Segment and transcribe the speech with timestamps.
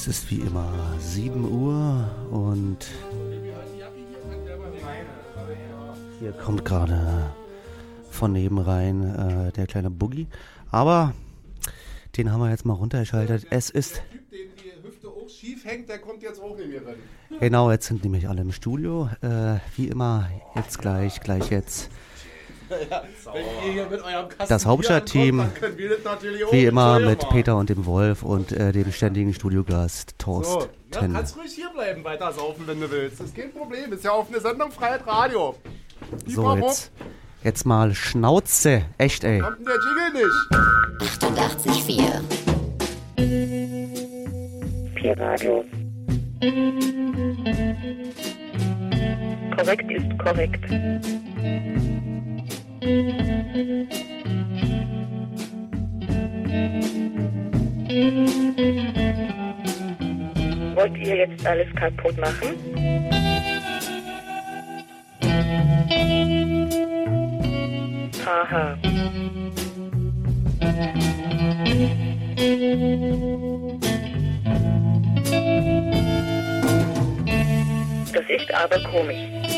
[0.00, 2.86] Es ist wie immer 7 Uhr und
[6.18, 7.30] hier kommt gerade
[8.10, 10.26] von neben rein äh, der kleine Boogie.
[10.70, 11.12] Aber
[12.16, 13.48] den haben wir jetzt mal runtergeschaltet.
[13.50, 14.00] Es ist.
[14.32, 16.96] Den die Hüfte auch schief hängt, der kommt jetzt auch nicht mehr rein.
[17.38, 19.10] Genau, jetzt sind nämlich alle im Studio.
[19.20, 21.90] Äh, wie immer, jetzt gleich, gleich jetzt.
[24.48, 25.44] Das Hauptstadtteam,
[26.50, 27.28] Wie immer mit.
[27.30, 30.68] Peter und dem Wolf und äh, dem ständigen Studiogast So, Torsten.
[30.94, 33.20] ja, kannst ruhig hier bleiben, weiter saufen, wenn du willst.
[33.20, 33.92] Das ist kein Problem.
[33.92, 35.54] Ist ja auf eine Sendung Freiheit Radio.
[36.26, 36.66] So, Pipapo.
[36.66, 36.90] jetzt,
[37.42, 38.82] jetzt mal Schnauze.
[38.98, 39.40] Echt, ey.
[39.40, 40.34] Kommt denn der Jingle nicht?
[41.20, 42.20] 88,4.
[44.94, 45.64] Pi-Radio.
[49.56, 50.64] Korrekt ist korrekt.
[60.74, 62.56] Wollt ihr jetzt alles kaputt machen?
[68.24, 68.78] Haha.
[78.14, 79.49] Das ist aber komisch.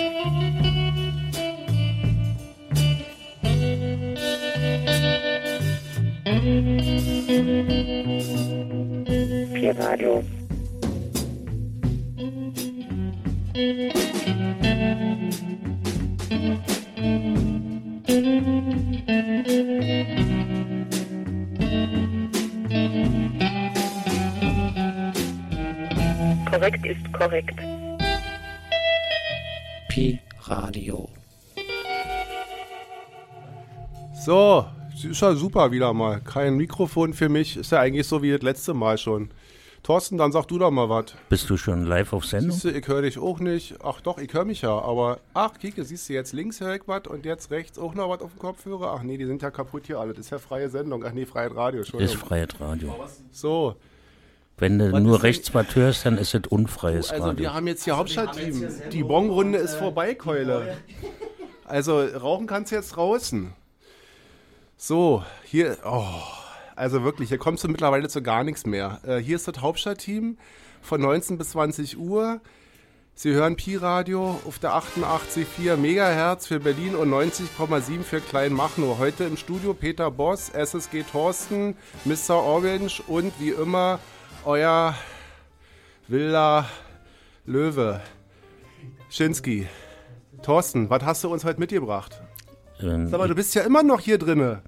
[9.54, 10.22] Pi-Radio.
[26.48, 27.58] Korrekt ist korrekt.
[29.88, 31.08] Pi Radio.
[34.24, 34.64] So,
[35.04, 36.20] ist ja super wieder mal.
[36.20, 37.56] Kein Mikrofon für mich.
[37.56, 39.30] Ist ja eigentlich so wie das letzte Mal schon.
[39.82, 41.06] Thorsten, dann sag du doch mal was.
[41.28, 42.52] Bist du schon live auf Sendung?
[42.52, 43.74] Siehst du, ich höre dich auch nicht.
[43.82, 44.78] Ach doch, ich höre mich ja.
[44.78, 48.08] Aber, ach, Kike, siehst du, jetzt links höre ich was und jetzt rechts auch noch
[48.08, 48.94] was auf dem Kopfhörer.
[48.96, 50.12] Ach nee, die sind ja kaputt hier alle.
[50.12, 51.04] Das ist ja freie Sendung.
[51.04, 51.80] Ach nee, freies Radio.
[51.80, 52.94] Ist freies Radio.
[53.32, 53.74] So,
[54.56, 57.40] Wenn du Was nur rechts was hörst, dann ist es unfreies also Radio.
[57.40, 58.68] wir haben jetzt hier Hauptstadtteam.
[58.92, 60.76] Die Bonrunde ist vorbei, Keule.
[61.64, 63.52] Also rauchen kannst du jetzt draußen.
[64.84, 66.04] So, hier, oh,
[66.74, 68.98] also wirklich, hier kommst du mittlerweile zu gar nichts mehr.
[69.06, 70.36] Äh, hier ist das Hauptstadtteam
[70.80, 72.40] von 19 bis 20 Uhr.
[73.14, 78.98] Sie hören Pi-Radio auf der 88,4 Megahertz für Berlin und 90,7 für Kleinmachnow.
[78.98, 82.42] Heute im Studio Peter Boss, SSG Thorsten, Mr.
[82.42, 84.00] Orange und wie immer
[84.44, 84.96] euer
[86.08, 86.66] wilder
[87.46, 88.00] Löwe.
[89.10, 89.68] Schinski.
[90.42, 92.20] Thorsten, was hast du uns heute mitgebracht?
[92.80, 94.64] Ähm, Sag mal, du bist ja immer noch hier drinne.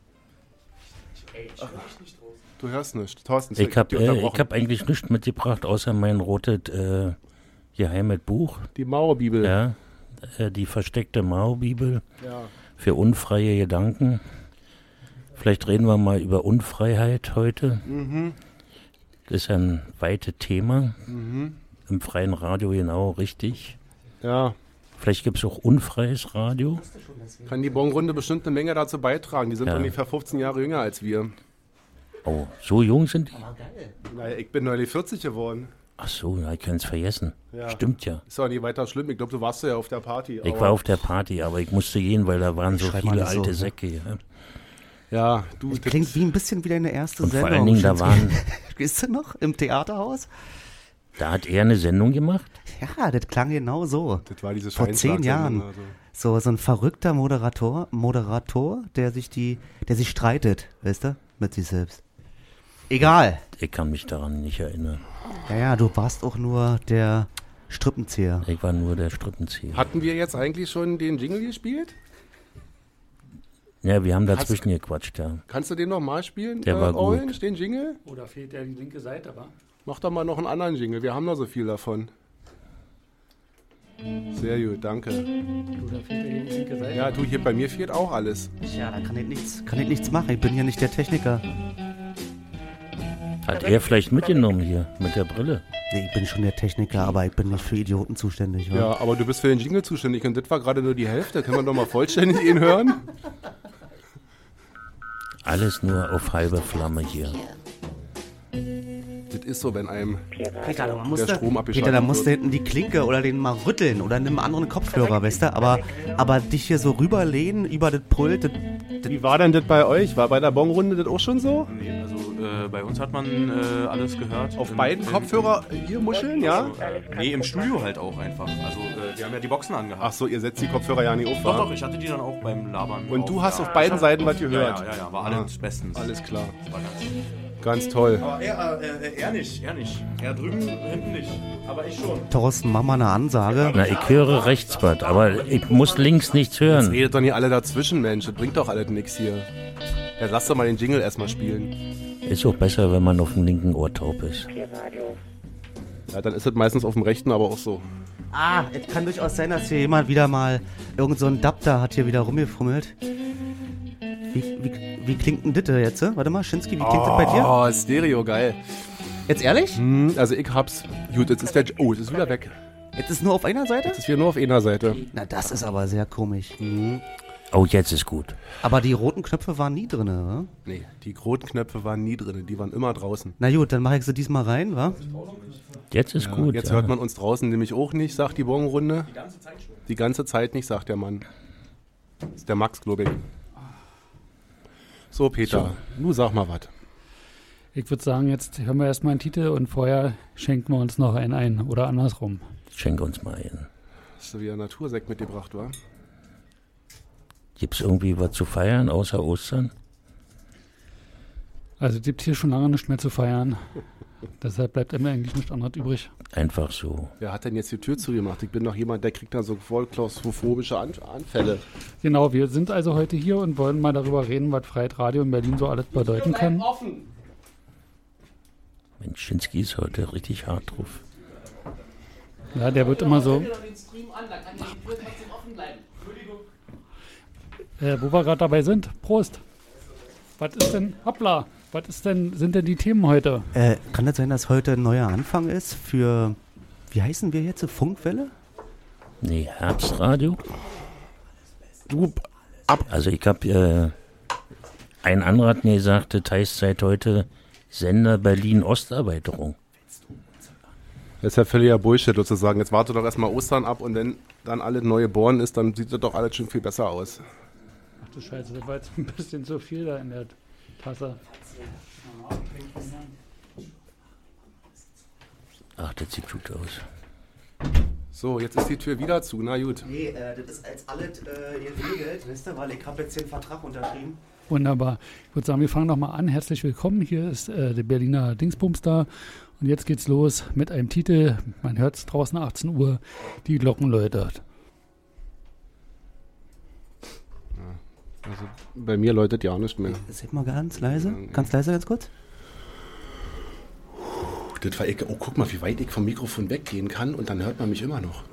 [2.60, 3.24] Du hörst nicht.
[3.24, 7.12] Thorsten, ich habe äh, hab eigentlich nichts mitgebracht, außer mein rotes äh,
[7.76, 8.58] geheimes Buch.
[8.76, 9.44] die Mauerbibel.
[9.44, 9.74] Ja,
[10.38, 12.42] äh, die versteckte Mao-Bibel Ja.
[12.76, 14.20] für unfreie Gedanken.
[15.34, 17.80] Vielleicht reden wir mal über Unfreiheit heute.
[17.86, 18.32] Mhm.
[19.26, 20.94] Das ist ein weites Thema.
[21.88, 23.76] Im freien Radio genau richtig.
[24.22, 24.54] ja.
[25.04, 26.78] Vielleicht gibt es auch unfreies Radio.
[27.46, 29.50] Kann die Bonrunde bestimmt eine Menge dazu beitragen.
[29.50, 29.76] Die sind Ja.
[29.76, 31.30] ungefähr 15 Jahre jünger als wir.
[32.24, 34.16] Oh, so jung sind die?
[34.16, 35.68] Naja, ich bin neulich 40 geworden.
[35.98, 37.34] Ach so, ja, ich kann es vergessen.
[37.52, 37.68] Ja.
[37.68, 38.22] Stimmt ja.
[38.26, 39.10] Ist doch nicht weiter schlimm.
[39.10, 40.40] Ich glaube, du warst ja auf der Party.
[40.42, 43.18] Ich aber- war auf der Party, aber ich musste gehen, weil da waren so viele
[43.18, 43.54] so, alte ne?
[43.54, 43.86] Säcke.
[43.88, 44.00] Ja.
[45.10, 45.68] Ja, du.
[45.68, 47.56] das- Klingt wie ein bisschen wie deine erste Und vor Sendung.
[47.58, 48.30] allen Dingen, da waren,
[48.78, 50.28] Ist du noch im Theaterhaus?
[51.18, 52.50] Da hat er eine Sendung gemacht.
[52.80, 54.20] Ja, das klang genau so.
[54.24, 55.62] Das war diese Vor zehn Jahren.
[55.62, 55.80] Also.
[56.12, 59.58] So, so ein verrückter Moderator, Moderator, der sich die,
[59.88, 62.02] der sich streitet, weißt du, mit sich selbst.
[62.88, 63.40] Egal.
[63.58, 65.00] Ich kann mich daran nicht erinnern.
[65.48, 67.28] Ja, ja, du warst auch nur der
[67.68, 68.42] Strippenzieher.
[68.46, 69.76] Ich war nur der Strippenzieher.
[69.76, 71.94] Hatten wir jetzt eigentlich schon den Jingle gespielt?
[73.82, 75.38] Ja, wir haben dazwischen gequatscht, ja.
[75.46, 76.62] Kannst du den nochmal spielen?
[76.62, 77.00] Der war gut.
[77.00, 77.96] Orange, den Jingle?
[78.06, 79.46] Oder fehlt ja die linke Seite, wa?
[79.86, 81.02] Mach doch mal noch einen anderen Jingle.
[81.02, 82.08] Wir haben noch so viel davon.
[84.32, 85.10] Sehr gut, danke.
[85.10, 88.50] Oder fehlt ja du, hier bei mir fehlt auch alles.
[88.76, 90.30] Ja, da kann ich nichts, kann ich nichts machen.
[90.30, 91.40] Ich bin ja nicht der Techniker.
[93.46, 95.62] Hat er vielleicht mitgenommen hier mit der Brille?
[95.92, 98.70] Nee, ich bin schon der Techniker, aber ich bin nicht für Idioten zuständig.
[98.72, 98.76] wa?
[98.76, 101.42] Ja, aber du bist für den Jingle zuständig und das war gerade nur die Hälfte.
[101.42, 103.02] Können wir noch mal vollständig ihn hören?
[105.44, 107.30] Alles nur auf halbe Flamme hier.
[109.34, 110.18] Das ist so, wenn einem
[110.66, 113.20] Peter, da musst Der du, Strom abgeschaltet Peter, da musst du hinten die Klinke oder
[113.20, 115.54] den mal rütteln oder nimm einen anderen Kopfhörer, weißt du?
[115.54, 115.80] Aber,
[116.16, 118.52] aber dich hier so rüberlehnen über das Pult, das,
[119.10, 120.16] Wie war denn das bei euch?
[120.16, 121.66] War bei der Bonrunde das auch schon so?
[121.80, 124.56] Nee, also äh, bei uns hat man äh, alles gehört.
[124.56, 126.70] Auf Im- beiden Kopfhörer hier Muscheln, ja?
[127.16, 128.46] Nee, im Studio halt auch einfach.
[128.46, 130.02] Also äh, wir haben ja die Boxen angehabt.
[130.04, 132.20] Ach so, ihr setzt die Kopfhörer ja nicht auf, Doch, doch, ich hatte die dann
[132.20, 133.08] auch beim Labern.
[133.08, 133.26] Und auf.
[133.28, 133.64] du hast ja.
[133.64, 134.78] auf beiden Seiten was gehört?
[134.80, 135.96] Ja, ja, ja, war alles bestens.
[135.96, 136.44] Alles klar.
[136.70, 137.43] War ganz.
[137.64, 138.20] Ganz toll.
[138.22, 140.04] Aber er, äh, er nicht, er nicht.
[140.22, 141.30] Er drüben, hinten nicht.
[141.66, 142.20] Aber ich schon.
[142.28, 143.72] Thorsten, mach mal eine Ansage.
[143.74, 146.86] Na, ich höre rechts was, aber ich muss links nichts Jetzt hören.
[146.88, 148.26] redet doch nicht alle dazwischen, Mensch.
[148.26, 149.38] Das bringt doch alles nichts hier.
[150.20, 151.74] Ja, lass doch mal den Jingle erstmal spielen.
[152.28, 154.46] Ist auch besser, wenn man auf dem linken Ohr taub ist.
[156.12, 157.80] Ja, dann ist es meistens auf dem rechten aber auch so.
[158.30, 160.60] Ah, es kann durchaus sein, dass hier jemand wieder mal
[160.98, 162.94] irgend so ein Dapter hat hier wieder rumgefummelt.
[164.34, 166.02] Wie, wie, wie klingt denn das jetzt?
[166.02, 166.16] äh?
[166.16, 167.44] Warte mal, Schinski, wie klingt das bei dir?
[167.46, 168.54] Oh, Stereo, geil.
[169.28, 169.76] Jetzt ehrlich?
[169.76, 170.84] Hm, also ich hab's.
[171.14, 171.64] Gut, jetzt ist der...
[171.78, 172.50] Oh, jetzt ist wieder weg.
[172.96, 173.88] Jetzt ist nur auf einer Seite?
[173.88, 174.96] Jetzt ist wieder nur auf einer Seite.
[175.12, 176.50] Na, das ist aber sehr komisch.
[177.52, 178.34] Oh, jetzt ist gut.
[178.62, 180.44] Aber die roten Knöpfe waren nie drin, wa?
[180.64, 182.46] Nee, die roten Knöpfe waren nie drin.
[182.46, 183.34] Die waren immer draußen.
[183.38, 184.92] Na gut, dann mache ich sie diesmal rein, wa?
[185.92, 186.54] Jetzt ist gut.
[186.54, 186.74] Jetzt ja.
[186.74, 189.06] hört man uns draußen nämlich auch nicht, sagt die Morgenrunde.
[189.08, 189.74] Die ganze Zeit schon.
[189.88, 191.20] Die ganze Zeit nicht, sagt der Mann.
[192.18, 193.10] Das ist der Max, glaube ich.
[195.16, 196.68] So, Peter, du sag mal was.
[197.72, 201.14] Ich würde sagen, jetzt hören wir erstmal einen Titel und vorher schenken wir uns noch
[201.14, 201.60] einen ein.
[201.68, 202.40] Oder andersrum.
[202.72, 203.68] Schenk uns mal einen.
[204.18, 205.70] Hast du wieder Natursekt mitgebracht, wa?
[207.56, 209.70] Gibt's irgendwie was zu feiern außer Ostern?
[211.78, 213.56] Also es gibt hier schon lange nichts mehr zu feiern.
[214.42, 216.10] Deshalb bleibt mir eigentlich nichts anderes übrig.
[216.32, 217.08] Einfach so.
[217.20, 218.42] Wer hat denn jetzt die Tür zugemacht?
[218.42, 221.58] Ich bin doch jemand, der kriegt da so voll klaustrophobische An Anfälle.
[222.02, 225.58] Genau, wir sind also heute hier und wollen mal darüber reden, was Freiheit in Berlin
[225.58, 226.60] so alles bedeuten kann.
[228.98, 231.00] Mensch, Schinski ist heute richtig hart drauf.
[232.54, 233.44] Ja, der wird immer so.
[237.80, 239.40] Äh, wo wir gerade dabei sind, Prost.
[240.38, 243.42] Was ist denn, hoppla, was ist denn, sind denn die Themen heute?
[243.52, 246.36] Äh, kann das sein, dass heute ein neuer Anfang ist für,
[246.92, 247.68] wie heißen wir jetzt?
[247.68, 248.28] Funkwelle?
[249.20, 250.38] Nee, Herbstradio?
[251.88, 252.12] Du,
[252.88, 253.90] Also ich habe, äh,
[255.02, 257.26] ein anderer hat mir gesagt, das heißt seit heute
[257.70, 259.56] Sender Berlin Osterweiterung.
[261.22, 262.60] das ist ja völliger Bullshit sozusagen.
[262.60, 265.92] Jetzt warte doch erstmal Ostern ab und wenn dann alles neu geboren ist, dann sieht
[265.92, 267.20] das doch alles schon viel besser aus.
[268.04, 270.26] Ach du Scheiße, das war jetzt ein bisschen zu viel da in der
[270.80, 271.16] Tasse.
[275.76, 276.80] Ach, das sieht gut aus.
[278.10, 279.42] So, jetzt ist die Tür wieder zu.
[279.42, 279.84] Na gut.
[279.88, 283.26] Nee, äh, das ist als alles äh, geregelt, wisst ihr, weil ich habe jetzt den
[283.26, 284.16] Vertrag unterschrieben.
[284.48, 284.98] Wunderbar.
[285.30, 286.28] Ich würde sagen, wir fangen doch mal an.
[286.28, 287.00] Herzlich willkommen.
[287.00, 289.06] Hier ist äh, der Berliner Dingsbums da.
[289.60, 291.38] Und jetzt geht's los mit einem Titel.
[291.62, 293.00] Man hört es draußen 18 Uhr.
[293.46, 294.42] Die Glocken läutet.
[298.34, 299.92] Also, bei mir läutet ja nicht mehr.
[300.08, 302.08] Sag mal ganz leise, ganz leise, ganz kurz.
[304.60, 307.44] Das war ich, oh, guck mal, wie weit ich vom Mikrofon weggehen kann und dann
[307.44, 308.24] hört man mich immer noch.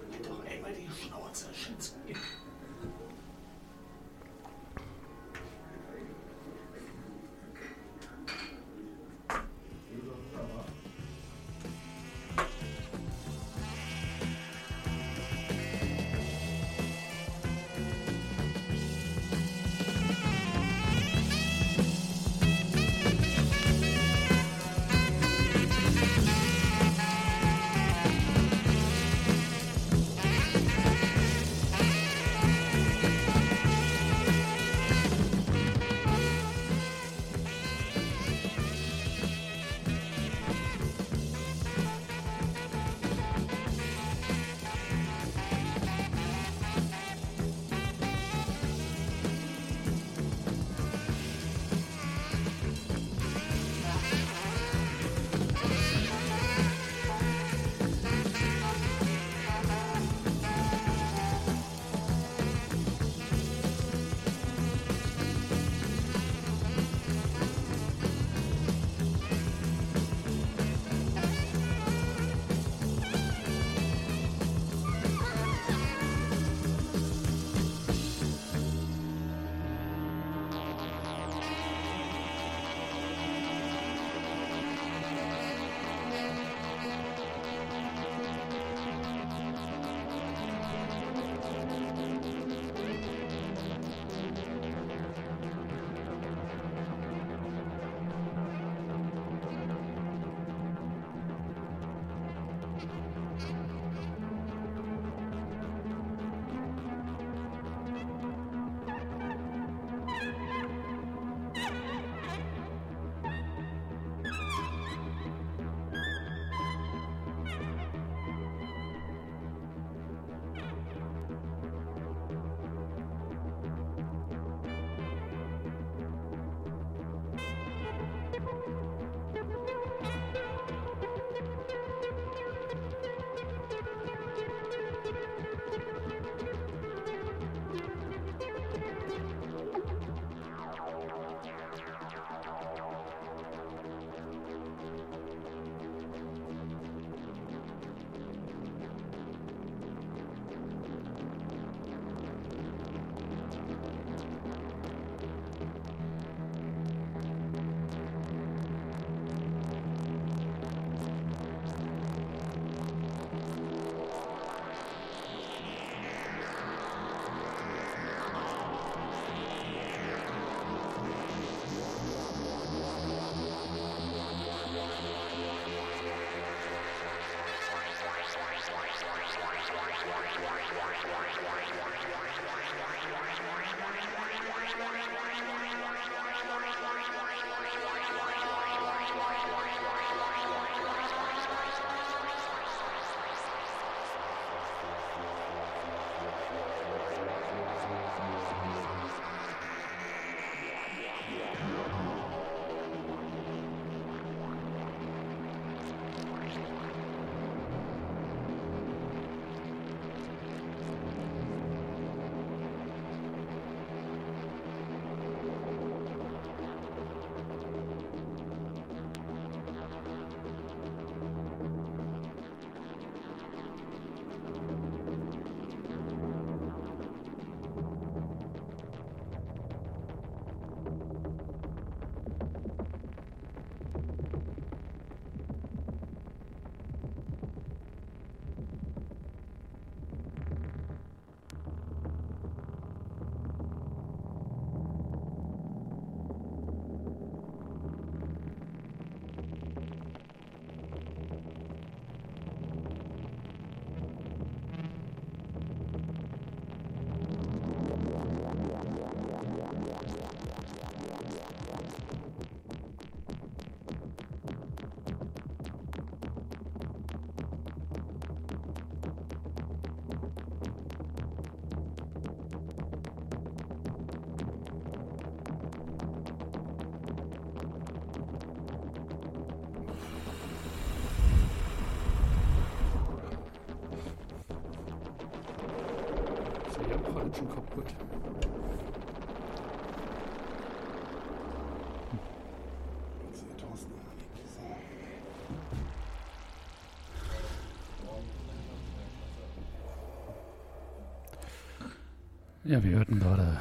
[302.64, 303.58] Ja, wir hörten gerade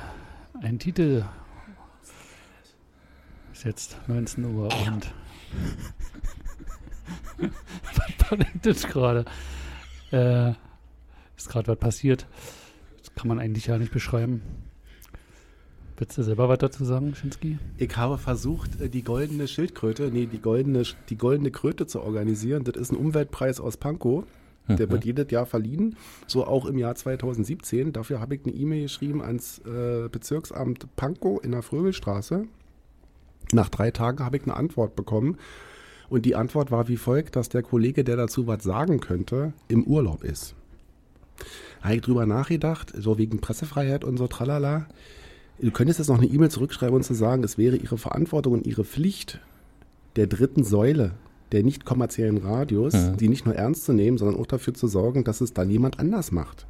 [0.61, 1.25] einen Titel.
[3.51, 5.15] Ist jetzt 19 Uhr und.
[7.95, 9.25] was war denn gerade?
[10.13, 10.51] Äh,
[11.35, 12.27] ist gerade was passiert.
[12.99, 14.43] Das kann man eigentlich ja nicht beschreiben.
[15.97, 17.59] Willst du selber was dazu sagen, Schinski?
[17.79, 22.65] Ich habe versucht, äh, die goldene Schildkröte, nee, die goldene, die goldene Kröte zu organisieren.
[22.65, 24.27] Das ist ein Umweltpreis aus Pankow.
[24.77, 25.97] Der wird jedes Jahr verliehen,
[26.27, 27.93] so auch im Jahr 2017.
[27.93, 32.47] Dafür habe ich eine E-Mail geschrieben ans äh, Bezirksamt Pankow in der Fröbelstraße.
[33.53, 35.39] Nach drei Tagen habe ich eine Antwort bekommen.
[36.09, 39.85] Und die Antwort war wie folgt, dass der Kollege, der dazu was sagen könnte, im
[39.85, 40.55] Urlaub ist.
[41.81, 44.87] Da habe ich drüber nachgedacht, so wegen Pressefreiheit und so tralala.
[45.61, 48.67] Du könntest jetzt noch eine E-Mail zurückschreiben und zu sagen, es wäre ihre Verantwortung und
[48.67, 49.41] ihre Pflicht
[50.17, 51.13] der dritten Säule
[51.53, 53.17] der nicht kommerziellen Radios, Mhm.
[53.17, 55.99] die nicht nur ernst zu nehmen, sondern auch dafür zu sorgen, dass es dann jemand
[55.99, 56.67] anders macht.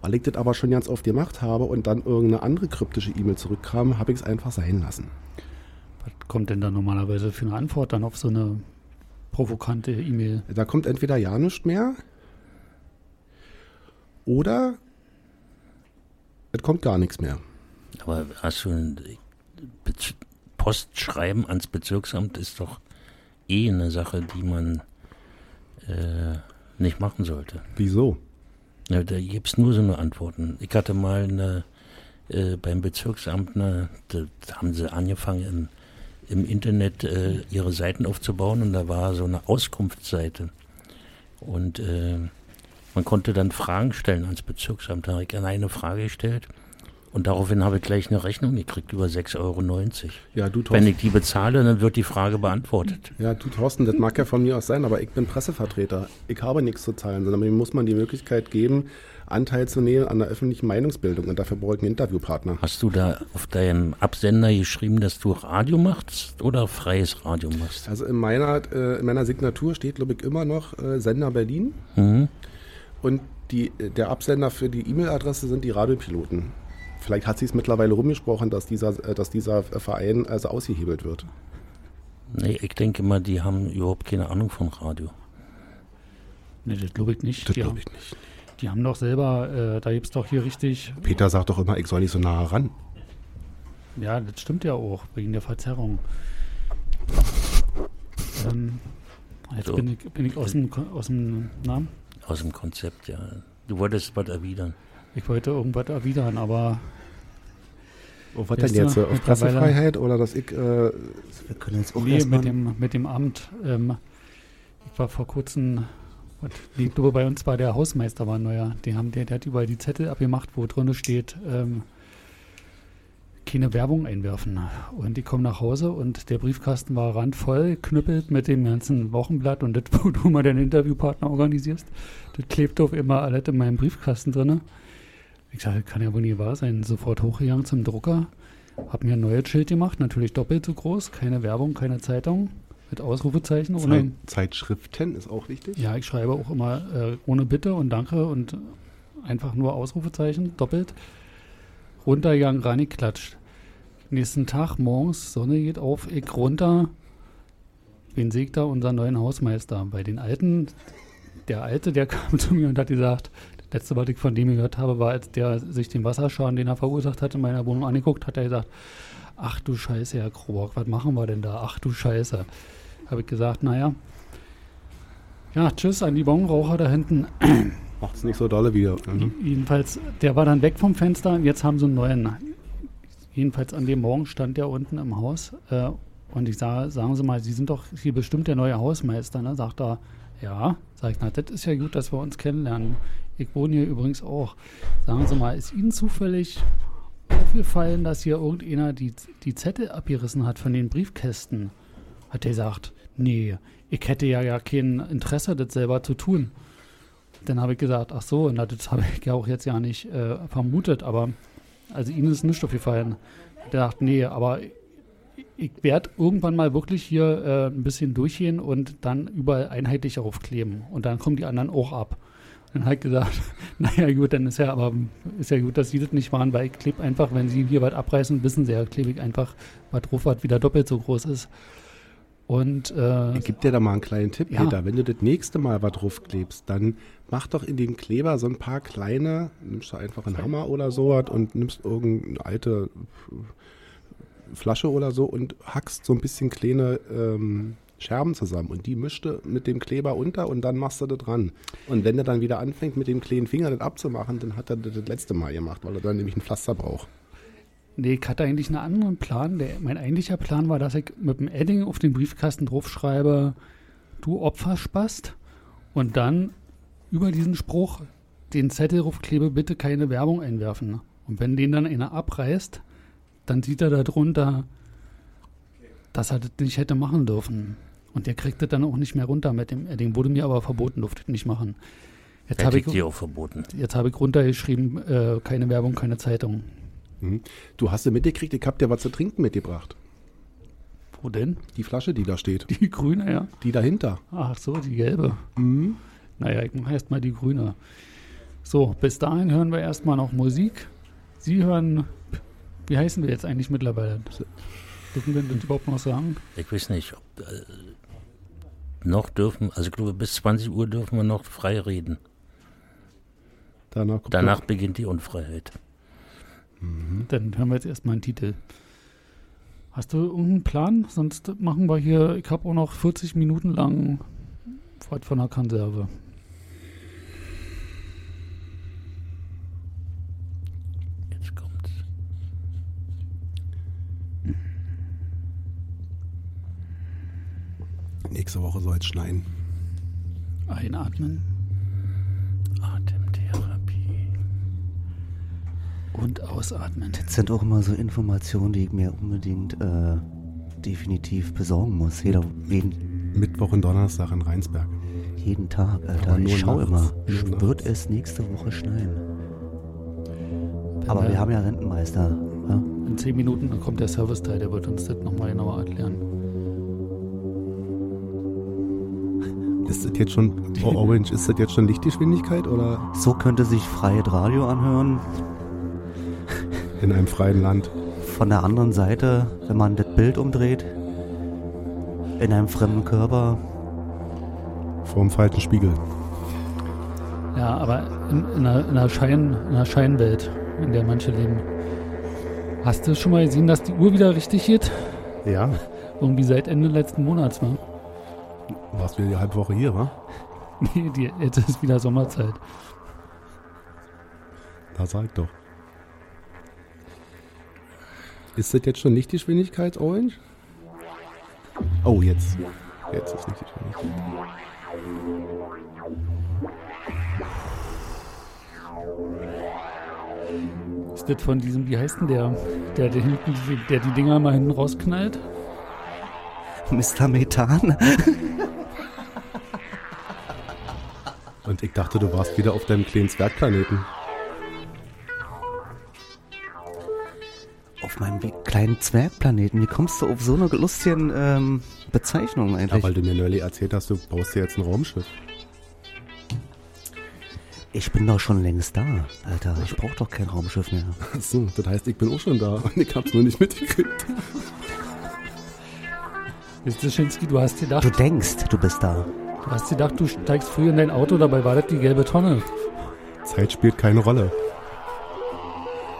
[0.00, 3.36] Weil ich das aber schon ganz oft gemacht habe und dann irgendeine andere kryptische E-Mail
[3.36, 5.06] zurückkam, habe ich es einfach sein lassen.
[6.04, 8.58] Was kommt denn da normalerweise für eine Antwort dann auf so eine
[9.30, 10.42] provokante E-Mail?
[10.52, 11.94] Da kommt entweder ja nichts mehr
[14.24, 14.74] oder
[16.52, 17.38] es kommt gar nichts mehr.
[18.04, 19.00] Aber hast du ein
[20.56, 22.80] Postschreiben ans Bezirksamt ist doch
[23.48, 24.82] eh eine Sache, die man
[25.88, 26.38] äh,
[26.78, 27.60] nicht machen sollte.
[27.76, 28.16] Wieso?
[28.88, 30.56] Ja, da gibt es nur so eine Antworten.
[30.60, 31.64] Ich hatte mal eine,
[32.28, 35.68] äh, beim Bezirksamt, eine, da haben sie angefangen
[36.28, 40.50] im, im Internet äh, ihre Seiten aufzubauen und da war so eine Auskunftsseite.
[41.40, 42.18] Und äh,
[42.94, 45.08] man konnte dann Fragen stellen ans Bezirksamt.
[45.08, 46.48] Da habe ich eine Frage gestellt
[47.12, 49.60] und daraufhin habe ich gleich eine Rechnung gekriegt über 6,90 Euro.
[50.34, 53.12] Ja, du Wenn ich die bezahle, dann wird die Frage beantwortet.
[53.18, 56.08] ja, du, Thorsten, das mag ja von mir aus sein, aber ich bin Pressevertreter.
[56.28, 58.86] Ich habe nichts zu zahlen, sondern mir muss man die Möglichkeit geben,
[59.26, 61.26] Anteil zu nehmen an der öffentlichen Meinungsbildung.
[61.26, 62.58] Und dafür brauche ich einen Interviewpartner.
[62.60, 67.88] Hast du da auf deinem Absender geschrieben, dass du Radio machst oder freies Radio machst?
[67.88, 71.74] Also in meiner, äh, in meiner Signatur steht, glaube ich, immer noch äh, Sender Berlin.
[71.96, 72.28] Mhm.
[73.02, 76.52] Und die, äh, der Absender für die E-Mail-Adresse sind die Radiopiloten.
[77.02, 81.26] Vielleicht hat sie es mittlerweile rumgesprochen, dass dieser, äh, dass dieser Verein also ausgehebelt wird.
[82.34, 85.10] Nee, ich denke mal, die haben überhaupt keine Ahnung von Radio.
[86.64, 87.48] Ne, das glaube ich nicht.
[87.48, 88.16] Das die, glaube haben, ich nicht.
[88.60, 91.76] die haben doch selber, äh, da gibt es doch hier richtig, Peter sagt doch immer,
[91.76, 92.70] ich soll nicht so nah ran.
[93.96, 95.98] ja, das stimmt ja auch, wegen der Verzerrung.
[98.50, 98.78] Ähm,
[99.56, 99.74] jetzt So.
[99.74, 101.88] bin, ich, bin ich aus dem, aus dem Namen.
[102.26, 103.18] Aus dem Konzept, ja.
[103.68, 104.74] Du wolltest was erwidern.
[105.14, 106.80] Ich wollte irgendwas erwidern, aber
[108.34, 108.96] Oh, was denn jetzt?
[108.96, 110.50] äh, Auf Pressefreiheit oder dass ich.
[110.52, 110.92] Äh, Wir
[111.58, 113.50] können jetzt auch nee, mit dem, mit dem Amt.
[113.64, 113.96] Ähm,
[114.90, 115.84] ich war vor kurzem,
[116.40, 118.74] was, die, ich glaube, bei uns war der Hausmeister war neuer.
[118.84, 121.82] Die haben, der, der hat überall die Zettel abgemacht, wo drin steht, ähm,
[123.44, 124.60] keine Werbung einwerfen.
[124.96, 129.62] Und ich komme nach Hause und der Briefkasten war randvoll, knüppelt mit dem ganzen Wochenblatt
[129.62, 131.86] und das, wo du mal deinen Interviewpartner organisierst,
[132.34, 134.62] das klebt auf immer alles in meinem Briefkasten drin.
[135.52, 136.82] Ich sage, das kann ja wohl nie wahr sein.
[136.82, 138.26] Sofort hochgegangen zum Drucker,
[138.88, 142.50] hab mir ein neues Schild gemacht, natürlich doppelt so groß, keine Werbung, keine Zeitung,
[142.90, 143.78] mit Ausrufezeichen.
[143.78, 145.78] Zeit, Ohne, Zeitschriften ist auch wichtig.
[145.78, 148.56] ja, ich schreibe auch immer äh, ohne Bitte und Danke und
[149.24, 150.94] einfach nur Ausrufezeichen, doppelt.
[152.06, 153.36] Runtergegangen, reingeklatscht.
[154.10, 156.90] Nächsten Tag morgens, Sonne geht auf, ich runter.
[158.14, 158.64] Wen ich da?
[158.64, 159.86] Unseren neuen Hausmeister.
[159.90, 160.66] Bei den Alten,
[161.48, 163.30] der Alte, der kam zu mir und hat gesagt,
[163.72, 166.76] letzte, was ich von dem gehört habe, war, als der sich den Wasserschaden, den er
[166.76, 168.68] verursacht hat, in meiner Wohnung angeguckt hat, er gesagt,
[169.36, 171.62] ach du Scheiße, Herr Krobock, was machen wir denn da?
[171.64, 172.44] Ach du Scheiße.
[173.10, 173.94] Habe ich gesagt, naja,
[175.54, 177.26] ja, tschüss an die Bonraucher da hinten.
[178.00, 178.96] Macht es nicht so dolle wieder.
[179.06, 179.32] Mhm.
[179.44, 182.36] Jedenfalls, der war dann weg vom Fenster und jetzt haben sie einen neuen.
[183.34, 185.90] Jedenfalls an dem Morgen stand der unten im Haus äh,
[186.32, 189.54] und ich sage, sagen Sie mal, Sie sind doch hier bestimmt der neue Hausmeister, ne?
[189.54, 189.98] Sagt er,
[190.42, 190.76] ja.
[190.96, 192.96] Sag ich, na, das ist ja gut, dass wir uns kennenlernen.
[193.38, 194.56] Ich wohne hier übrigens auch.
[195.06, 196.62] Sagen Sie mal, ist Ihnen zufällig
[197.28, 201.70] aufgefallen, dass hier irgendeiner die, die Zettel abgerissen hat von den Briefkästen?
[202.30, 203.56] Hat er gesagt, nee,
[203.88, 206.50] ich hätte ja gar kein Interesse, das selber zu tun.
[207.44, 210.06] Dann habe ich gesagt, ach so, na, das habe ich ja auch jetzt ja nicht
[210.06, 211.30] äh, vermutet, aber
[211.92, 213.16] also Ihnen ist nichts aufgefallen.
[213.72, 214.60] Der dachte, nee, aber
[215.56, 220.82] ich werde irgendwann mal wirklich hier äh, ein bisschen durchgehen und dann überall einheitlich aufkleben.
[220.90, 222.16] Und dann kommen die anderen auch ab.
[222.74, 223.32] Dann hat gesagt,
[223.78, 224.92] naja gut, dann ist ja aber
[225.38, 227.82] ist ja gut, dass sie das nicht waren, weil ich klebe einfach, wenn sie hier
[227.82, 229.54] was abreißen, wissen sie ja, klebe ich einfach
[229.90, 231.48] was drauf, was wieder doppelt so groß ist.
[232.46, 234.64] Und äh, Ich gebe dir da mal einen kleinen Tipp, Ja.
[234.64, 234.84] Peter.
[234.84, 236.96] Wenn du das nächste Mal was draufklebst, dann
[237.30, 240.90] mach doch in den Kleber so ein paar kleine, nimmst du einfach einen Hammer oder
[240.90, 242.90] sowas und nimmst irgendeine alte
[244.54, 249.40] Flasche oder so und hackst so ein bisschen kleine ähm, Scherben zusammen und die mischte
[249.44, 251.52] mit dem Kleber unter und dann machst du das dran.
[251.86, 254.76] Und wenn er dann wieder anfängt, mit dem kleinen Finger das abzumachen, dann hat er
[254.76, 257.08] das das letzte Mal gemacht, weil er dann nämlich ein Pflaster braucht.
[257.96, 259.58] nee, ich hatte eigentlich einen anderen Plan.
[259.58, 263.54] Der, mein eigentlicher Plan war, dass ich mit dem Edding auf den Briefkasten draufschreibe,
[264.20, 265.34] du Opferspast
[265.94, 266.50] und dann
[267.10, 268.02] über diesen Spruch
[268.52, 271.00] den Zettel draufklebe, bitte keine Werbung einwerfen.
[271.26, 272.82] Und wenn den dann einer abreißt,
[273.52, 274.64] dann sieht er da drunter,
[276.14, 277.76] dass er das nicht hätte machen dürfen.
[278.14, 280.16] Und der kriegt das dann auch nicht mehr runter mit dem Edding.
[280.16, 281.74] Wurde mir aber verboten, durfte ich nicht machen.
[282.48, 283.64] Jetzt habe ich, ich dir auch verboten.
[283.76, 286.64] jetzt habe ich runtergeschrieben, äh, keine Werbung, keine Zeitung.
[287.76, 289.96] Du hast ja mitgekriegt, ich hab dir was zu trinken mitgebracht.
[291.20, 291.58] Wo denn?
[291.76, 292.66] Die Flasche, die da steht.
[292.80, 293.48] Die grüne, ja.
[293.62, 294.18] Die dahinter.
[294.30, 295.36] Ach so, die gelbe.
[296.38, 297.74] Naja, ich mache erstmal die grüne.
[298.62, 300.88] So, bis dahin hören wir erstmal noch Musik.
[301.38, 302.04] Sie hören,
[302.86, 304.20] wie heißen wir jetzt eigentlich mittlerweile?
[305.14, 306.36] Dürfen wir das überhaupt noch sagen?
[306.56, 307.62] Ich weiß nicht, ob äh,
[309.04, 312.18] noch dürfen, also ich glaube bis 20 Uhr dürfen wir noch frei reden.
[313.90, 315.72] Danach, kommt Danach beginnt die Unfreiheit.
[317.28, 318.54] Dann hören wir jetzt erstmal einen Titel.
[319.92, 321.06] Hast du irgendeinen Plan?
[321.08, 324.18] Sonst machen wir hier, ich habe auch noch 40 Minuten lang
[325.12, 326.08] was von der Konserve.
[331.30, 331.90] Jetzt kommt's.
[338.32, 339.42] Nächste Woche soll es schneien.
[340.68, 341.42] Einatmen
[342.80, 344.28] Atemtherapie.
[346.14, 347.12] und ausatmen.
[347.12, 350.16] Das sind auch immer so Informationen, die ich mir unbedingt äh,
[350.84, 352.22] definitiv besorgen muss.
[352.22, 354.88] Jeder, jeden, Mittwoch und Donnerstag in Rheinsberg.
[355.36, 356.38] jeden Tag, Alter.
[356.38, 356.88] Ich schau nachts.
[356.88, 357.12] immer.
[357.50, 357.90] Nur Wird nachts.
[358.04, 359.10] es nächste Woche schneien?
[361.00, 362.30] Wenn Aber wir- wir haben ja Rentenmeister.
[362.68, 362.82] Ja?
[363.06, 366.14] In zehn Minuten kommt der Serviceteil, der wird uns das nochmal genauer erklären.
[369.88, 370.52] Ist das jetzt schon,
[370.84, 375.20] oh, Orange, ist das jetzt schon Lichtgeschwindigkeit oder So könnte sich freie Radio anhören.
[377.02, 377.90] in einem freien Land?
[378.38, 380.84] Von der anderen Seite, wenn man das Bild umdreht,
[382.40, 383.58] in einem fremden Körper.
[385.04, 385.92] Vorm falschen Spiegel.
[387.56, 390.50] Ja, aber in, in, einer, in, einer Schein, in einer Scheinwelt,
[390.82, 391.60] in der manche leben.
[392.84, 394.90] Hast du schon mal gesehen, dass die Uhr wieder richtig geht?
[395.44, 395.68] Ja,
[396.20, 397.76] Irgendwie seit Ende letzten Monats, wa?
[398.92, 400.10] Warst wieder die halbe Woche hier, wa?
[400.94, 402.54] Nee, die, jetzt ist wieder Sommerzeit.
[404.96, 405.46] Da sag ich doch.
[408.56, 410.38] Ist das jetzt schon Lichtgeschwindigkeit, Orange?
[412.04, 412.58] Oh, jetzt.
[413.12, 414.06] Jetzt ist Lichtgeschwindigkeit.
[421.14, 422.54] Ist das von diesem, wie heißt denn der,
[422.96, 425.38] der, der, hinten, die- der die Dinger mal hinten rausknallt?
[426.90, 427.28] Mr.
[427.28, 427.96] Methan.
[431.64, 434.04] Und ich dachte, du warst wieder auf deinem kleinen Zwergplaneten.
[438.02, 439.80] Auf meinem kleinen Zwergplaneten.
[439.80, 443.02] Wie kommst du auf so eine lustigen ähm, Bezeichnung Ja, eigentlich?
[443.04, 445.24] weil du mir neulich erzählt hast, du baust dir jetzt ein Raumschiff.
[447.92, 449.04] ich bin doch schon längst da,
[449.44, 449.76] Alter.
[449.84, 451.04] Ich brauch doch kein Raumschiff mehr.
[451.34, 454.26] Achso, das heißt, ich bin auch schon da und ich hab's nur nicht mitgekriegt.
[456.84, 459.24] Wischinsky, du hast gedacht, Du denkst, du bist da.
[459.64, 462.62] Du hast gedacht, du steigst früh in dein Auto, dabei war das die gelbe Tonne.
[463.44, 464.50] Zeit spielt keine Rolle.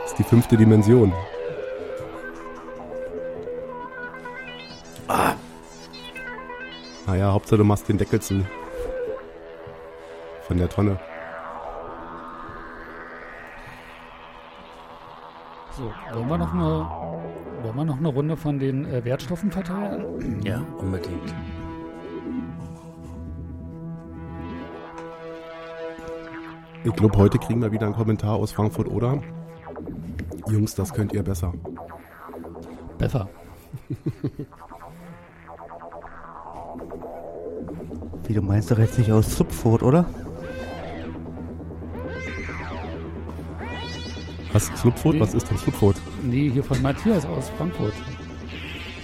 [0.03, 1.13] Das ist die fünfte Dimension.
[5.09, 5.35] Ah.
[7.07, 8.45] Naja, Hauptsache du machst den Deckel zu.
[10.47, 10.99] Von der Tonne.
[15.77, 16.87] So, wollen wir noch eine,
[17.63, 20.43] wollen wir noch eine Runde von den äh, Wertstoffen verteilen?
[20.45, 21.35] Ja, unbedingt.
[26.85, 29.23] Ich glaube, heute kriegen wir wieder einen Kommentar aus Frankfurt oder?
[30.49, 31.55] Jungs, das könnt ihr besser.
[32.99, 33.29] Besser.
[38.25, 40.07] Wie, du meinst doch jetzt nicht aus Zupfurt, oder?
[44.53, 44.67] Was?
[44.77, 45.19] Slupfurt?
[45.21, 45.97] Was ist denn Slupfurt?
[46.23, 47.95] Nee, hier von Matthias aus Frankfurt.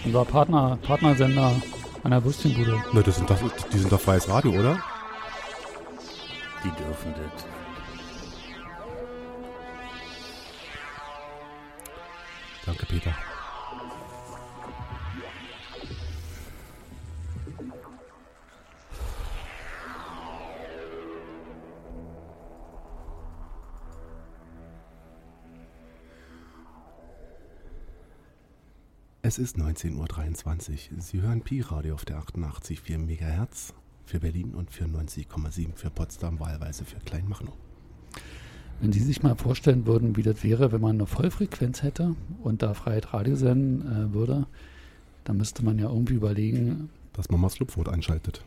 [0.05, 1.53] Unser Partner, Partnersender
[2.03, 2.77] an der Würstchenbude.
[2.93, 3.39] Ne, das sind doch,
[3.73, 4.79] die sind doch freies Radio, oder?
[6.65, 7.58] Die dürfen das.
[29.29, 29.95] Es ist 19.23
[30.95, 31.03] Uhr.
[31.03, 33.75] Sie hören Pi-Radio auf der 88,4 MHz
[34.07, 37.53] für Berlin und 94,7 für Potsdam, wahlweise für Kleinmachnow.
[38.81, 42.63] Wenn Sie sich mal vorstellen würden, wie das wäre, wenn man eine Vollfrequenz hätte und
[42.63, 44.47] da Freiheit Radio senden äh, würde,
[45.25, 48.43] dann müsste man ja irgendwie überlegen, Dass man mal das Lupfwort einschaltet.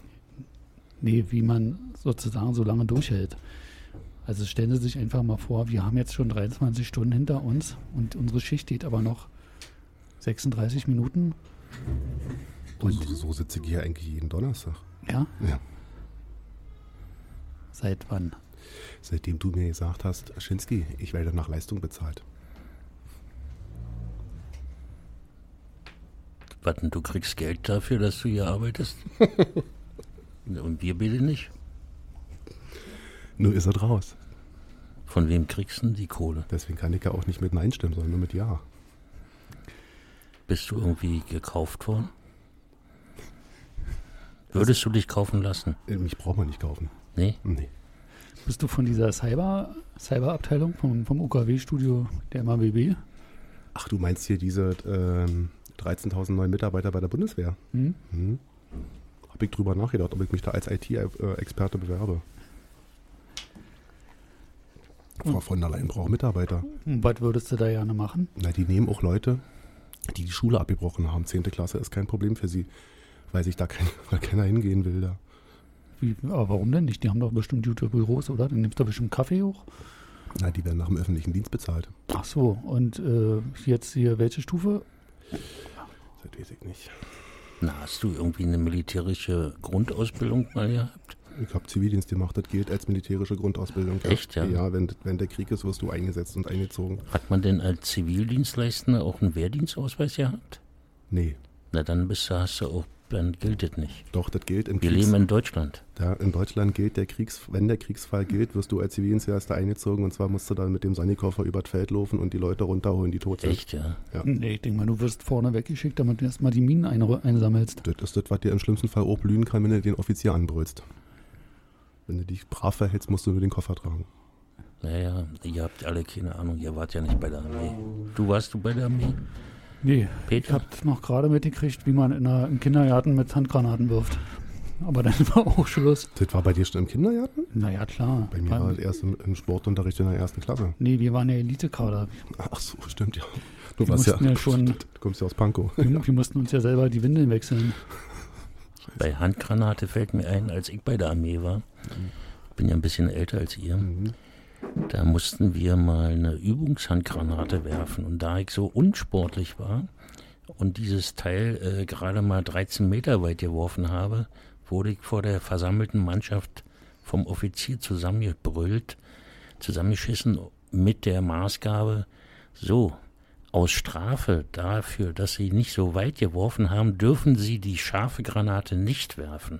[0.99, 3.37] nee, wie man sozusagen so lange durchhält.
[4.25, 7.77] Also stellen Sie sich einfach mal vor, wir haben jetzt schon 23 Stunden hinter uns
[7.93, 9.27] und unsere Schicht geht aber noch
[10.21, 11.33] 36 Minuten.
[12.79, 14.75] Und so, so sitze ich hier eigentlich jeden Donnerstag.
[15.09, 15.59] Ja, Ja.
[17.71, 18.35] seit wann?
[19.01, 22.23] Seitdem du mir gesagt hast, Schinski, ich werde nach Leistung bezahlt.
[26.63, 28.95] Was denn, du kriegst Geld dafür, dass du hier arbeitest?
[30.45, 31.49] Und wir bitte nicht?
[33.37, 34.15] Nur ist er raus.
[35.05, 36.45] Von wem kriegst du denn die Kohle?
[36.51, 38.59] Deswegen kann ich ja auch nicht mit Nein stimmen, sondern nur mit Ja.
[40.51, 42.09] Bist du irgendwie gekauft worden?
[44.51, 45.77] Würdest du dich kaufen lassen?
[45.87, 46.89] Äh, Mich braucht man nicht kaufen.
[47.15, 47.35] Nee?
[47.45, 47.69] Nee.
[48.45, 52.97] Bist du von dieser Cyber, Cyberabteilung vom, vom UKW-Studio der MABB?
[53.75, 57.55] Ach, du meinst hier diese ähm, 13.000 neuen Mitarbeiter bei der Bundeswehr?
[57.71, 57.95] Hm?
[58.11, 58.39] Mhm.
[59.29, 62.21] Habe ich drüber nachgedacht, ob ich mich da als IT-Experte bewerbe.
[65.23, 66.61] Frau von der Leyen braucht Mitarbeiter.
[66.85, 68.27] Und was würdest du da gerne machen?
[68.35, 69.39] Na, die nehmen auch Leute,
[70.17, 71.25] die die Schule abgebrochen haben.
[71.25, 72.65] Zehnte Klasse ist kein Problem für sie,
[73.31, 75.01] weil sich da kein, weil keiner hingehen will.
[75.01, 75.19] Da.
[75.99, 77.03] Wie, aber warum denn nicht?
[77.03, 78.47] Die haben doch bestimmt gute Büros, oder?
[78.47, 79.63] Dann nimmst du bestimmt Kaffee hoch.
[80.39, 81.89] Na, die werden nach dem öffentlichen Dienst bezahlt.
[82.13, 84.83] Ach so, und äh, jetzt hier, welche Stufe?
[85.29, 86.89] Das weiß ich nicht.
[87.59, 91.17] Na, hast du irgendwie eine militärische Grundausbildung mal gehabt?
[91.47, 93.99] Ich habe Zivildienst gemacht, das gilt als militärische Grundausbildung.
[94.03, 94.45] Echt, ja?
[94.45, 96.99] Ja, wenn, wenn der Krieg ist, wirst du eingesetzt und eingezogen.
[97.11, 100.59] Hat man denn als Zivildienstleistender auch einen Wehrdienstausweis gehabt?
[101.09, 101.35] Nee,
[101.71, 104.05] Na, dann bist du, hast du auch, dann gilt das nicht.
[104.13, 105.83] doch, das gilt im Wir Kriegs- leben in Deutschland.
[105.95, 110.03] Da in Deutschland gilt der Kriegs, wenn der Kriegsfall gilt, wirst du als Zivildienstleister eingezogen
[110.05, 112.63] und zwar musst du dann mit dem Sannikoffer über das Feld laufen und die Leute
[112.63, 113.51] runterholen, die tot sind.
[113.51, 113.97] Echt, ja.
[114.13, 114.21] Ja.
[114.23, 117.81] Nee, ich denke mal, du wirst vorne weggeschickt, damit du erstmal die Minen ein einsammelst.
[117.83, 120.33] Das ist das, was dir im schlimmsten Fall auch blühen kann, wenn du den Offizier
[120.33, 120.81] anbrüllst.
[122.07, 124.05] Wenn du dich brav verhältst, musst du nur den Koffer tragen.
[124.81, 127.71] Naja, ihr habt alle keine Ahnung, ihr wart ja nicht bei der Armee.
[128.15, 129.13] Du warst du bei der Armee?
[129.83, 130.53] Nee, ich Peter?
[130.53, 134.17] habe noch gerade mitgekriegt, wie man in einer, im Kindergarten mit Handgranaten wirft.
[134.85, 136.09] Aber dann war auch Schluss.
[136.15, 137.41] Das war bei dir schon im Kindergarten?
[137.53, 138.27] Naja, klar.
[138.31, 140.73] Bei mir war das erst im, im Sportunterricht in der ersten Klasse.
[140.79, 142.07] nee, wir waren ja Elitekader.
[142.39, 143.23] Ach so, stimmt ja.
[143.77, 145.71] Du Wir warst ja, ja schon- du kommst ja aus Pankow.
[145.77, 147.73] Wir, wir mussten uns ja selber die Windeln wechseln.
[148.97, 151.61] Bei Handgranate fällt mir ein, als ich bei der Armee war,
[152.55, 154.13] bin ja ein bisschen älter als ihr, Mhm.
[154.89, 158.05] da mussten wir mal eine Übungshandgranate werfen.
[158.05, 159.87] Und da ich so unsportlich war
[160.57, 164.27] und dieses Teil äh, gerade mal 13 Meter weit geworfen habe,
[164.67, 166.63] wurde ich vor der versammelten Mannschaft
[167.03, 168.97] vom Offizier zusammengebrüllt,
[169.59, 170.39] zusammengeschissen
[170.71, 172.05] mit der Maßgabe,
[172.53, 172.93] so,
[173.51, 178.75] aus Strafe dafür, dass sie nicht so weit geworfen haben, dürfen sie die scharfe Granate
[178.75, 179.59] nicht werfen.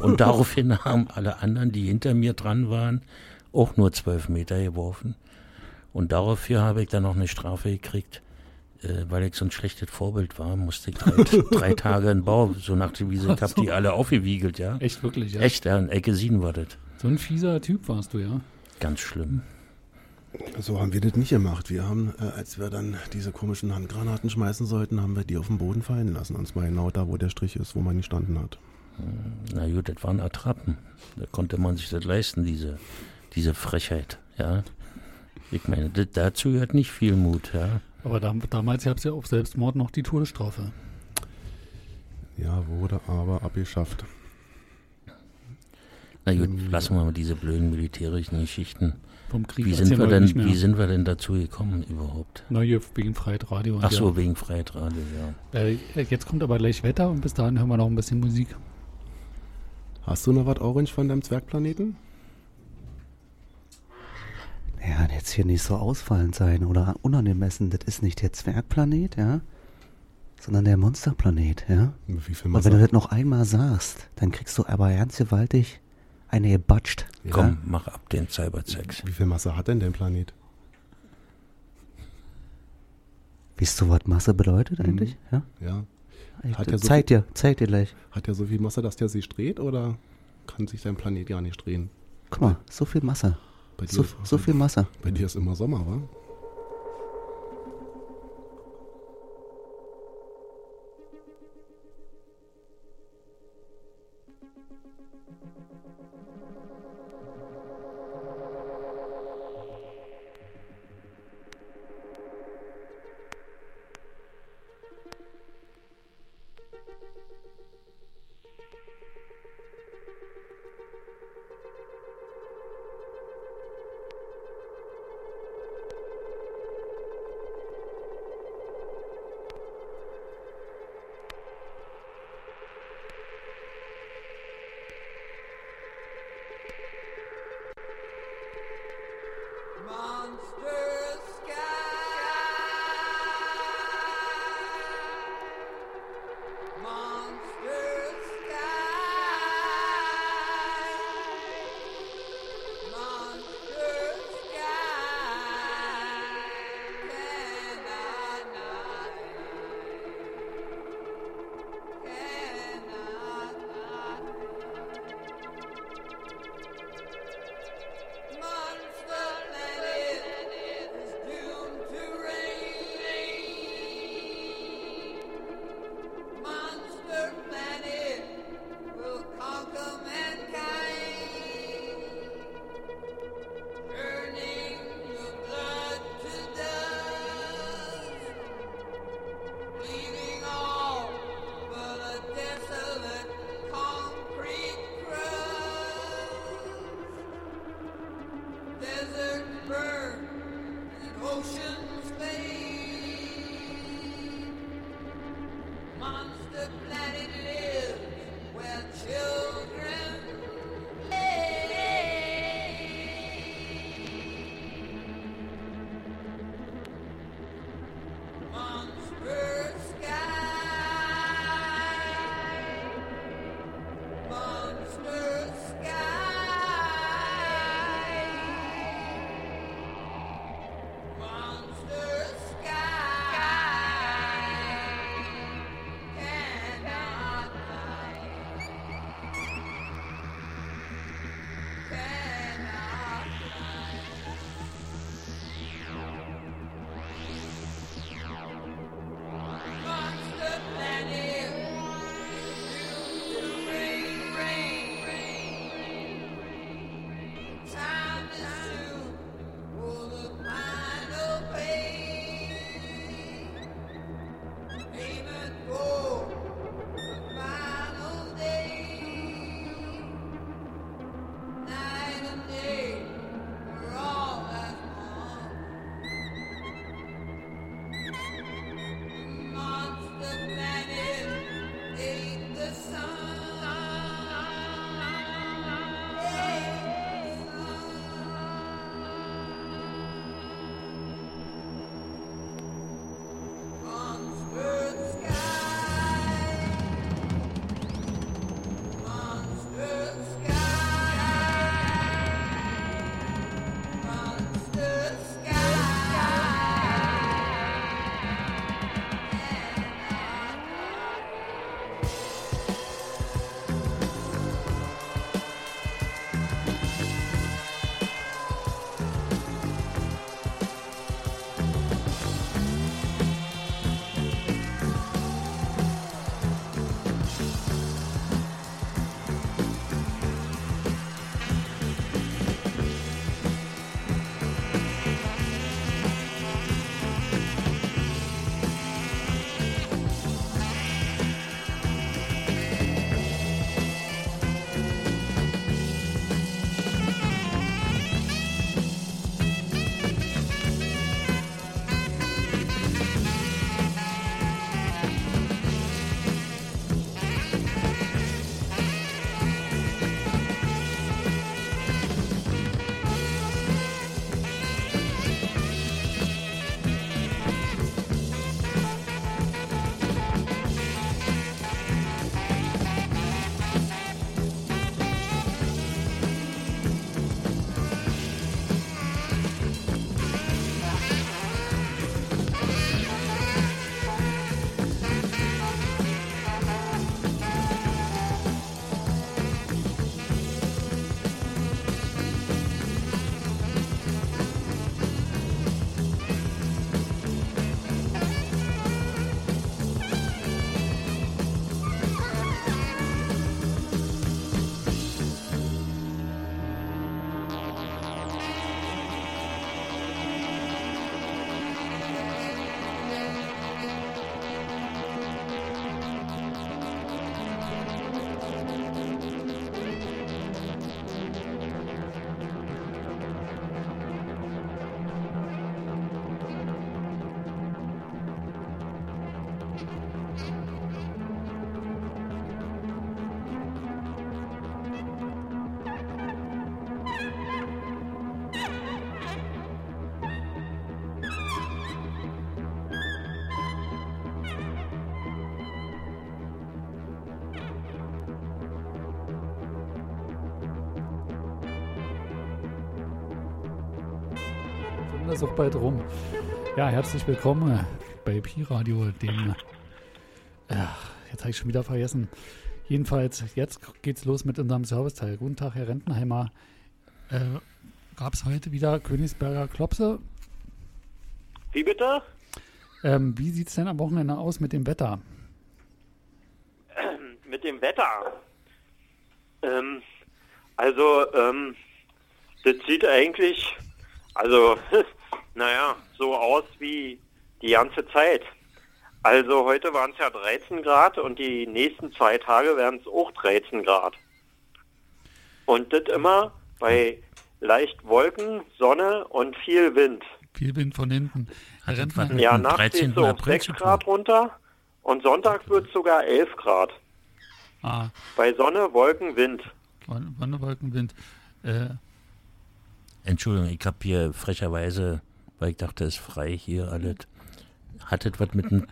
[0.00, 3.02] Und daraufhin haben alle anderen, die hinter mir dran waren,
[3.52, 5.14] auch nur zwölf Meter geworfen.
[5.92, 8.22] Und dafür habe ich dann noch eine Strafe gekriegt,
[8.82, 12.54] äh, weil ich so ein schlechtes Vorbild war, musste ich drei, drei Tage in Bau,
[12.58, 14.78] so nach der Wiese, ich habe die alle aufgewiegelt, ja.
[14.78, 15.40] Echt wirklich, ja.
[15.42, 16.68] Echt, ja, in Ecke 7 war das.
[16.96, 18.40] So ein fieser Typ warst du, ja.
[18.80, 19.42] Ganz schlimm.
[20.58, 21.68] So haben wir das nicht gemacht.
[21.68, 25.48] Wir haben, äh, als wir dann diese komischen Handgranaten schmeißen sollten, haben wir die auf
[25.48, 26.36] den Boden fallen lassen.
[26.36, 28.58] Und zwar genau da, wo der Strich ist, wo man gestanden hat.
[29.54, 30.78] Na gut, das waren Attrappen.
[31.16, 32.78] Da konnte man sich das leisten, diese,
[33.34, 34.62] diese Frechheit, ja.
[35.50, 37.80] Ich meine, das, dazu gehört nicht viel Mut, ja.
[38.04, 40.72] Aber dam damals gab es ja auf Selbstmord noch die Todesstrafe.
[42.38, 44.04] Ja, wurde aber abgeschafft.
[46.24, 48.94] Na gut, lassen wir mal diese blöden militärischen Geschichten.
[49.28, 50.46] Vom Krieg Wie sind, wir denn, nicht mehr.
[50.46, 52.44] wie sind wir denn dazu gekommen überhaupt?
[52.50, 53.76] Na, hier wegen Freiheit Radio.
[53.76, 54.16] und Ach so, ja.
[54.16, 55.00] wegen Freiheitsradio,
[55.54, 55.58] ja.
[55.58, 55.78] Äh,
[56.10, 58.54] jetzt kommt aber gleich Wetter und bis dahin hören wir noch ein bisschen Musik.
[60.04, 61.96] Hast du noch was Orange von deinem Zwergplaneten?
[64.80, 67.70] Ja, jetzt hier nicht so ausfallend sein oder unangemessen.
[67.70, 69.40] Das ist nicht der Zwergplanet, ja,
[70.40, 71.92] sondern der Monsterplanet, ja.
[72.08, 72.78] Wie viel Und wenn du Masse?
[72.80, 75.80] das noch einmal sagst, dann kriegst du aber ganz gewaltig
[76.28, 77.06] eine gebatscht.
[77.30, 79.06] Komm, mach ab den Cybersex.
[79.06, 80.34] Wie viel Masse hat denn dein Planet?
[83.60, 85.16] Weißt du, was Masse bedeutet eigentlich?
[85.30, 85.42] Ja?
[85.60, 85.84] Ja.
[86.44, 86.58] Ich.
[86.58, 87.94] Hat ja so zeig dir, zeig dir gleich.
[88.10, 89.96] Hat er so viel Masse, dass der sich dreht oder
[90.46, 91.90] kann sich dein Planet gar nicht drehen?
[92.30, 93.36] Guck mal, so viel Masse.
[93.76, 94.86] Bei dir, So, ist, so viel Masse.
[95.02, 96.02] bei dir ist immer Sommer, wa?
[455.32, 456.04] Ist auch bald rum.
[456.76, 457.86] Ja, herzlich willkommen
[458.24, 459.54] bei Pi-Radio, dem.
[460.68, 460.74] Äh,
[461.30, 462.28] jetzt habe ich schon wieder vergessen.
[462.86, 465.38] Jedenfalls, jetzt geht's los mit unserem Serviceteil.
[465.38, 466.52] Guten Tag, Herr Rentenheimer.
[467.30, 467.60] Äh,
[468.16, 470.18] Gab es heute wieder Königsberger Klopse?
[471.72, 472.20] Wie bitte?
[473.02, 475.18] Ähm, wie sieht es denn am Wochenende aus mit dem Wetter?
[477.48, 478.32] Mit dem Wetter.
[479.62, 480.02] Ähm,
[480.76, 481.74] also, ähm,
[482.64, 483.76] das sieht eigentlich,
[484.34, 484.76] also,
[485.54, 487.18] naja, so aus wie
[487.60, 488.42] die ganze Zeit.
[489.22, 493.30] Also heute waren es ja 13 Grad und die nächsten zwei Tage werden es auch
[493.32, 494.14] 13 Grad.
[495.66, 497.18] Und das immer bei
[497.60, 500.24] leicht Wolken, Sonne und viel Wind.
[500.54, 501.46] Viel Wind von hinten.
[501.84, 503.06] Herr Rentner, Ja, nachts 13.
[503.06, 503.78] geht so auf April 6 zu tun?
[503.78, 504.58] Grad runter
[505.02, 506.90] und Sonntag wird es sogar 11 Grad.
[507.82, 509.62] ah, Bei Sonne, Wolken, Wind.
[510.08, 511.14] Won- Wonnerwolken, Wind.
[511.62, 511.90] Äh,
[513.24, 515.20] Entschuldigung, ich habe hier frecherweise,
[515.62, 517.16] weil ich dachte, es ist frei hier alles.
[518.06, 518.88] Hat das was mit dem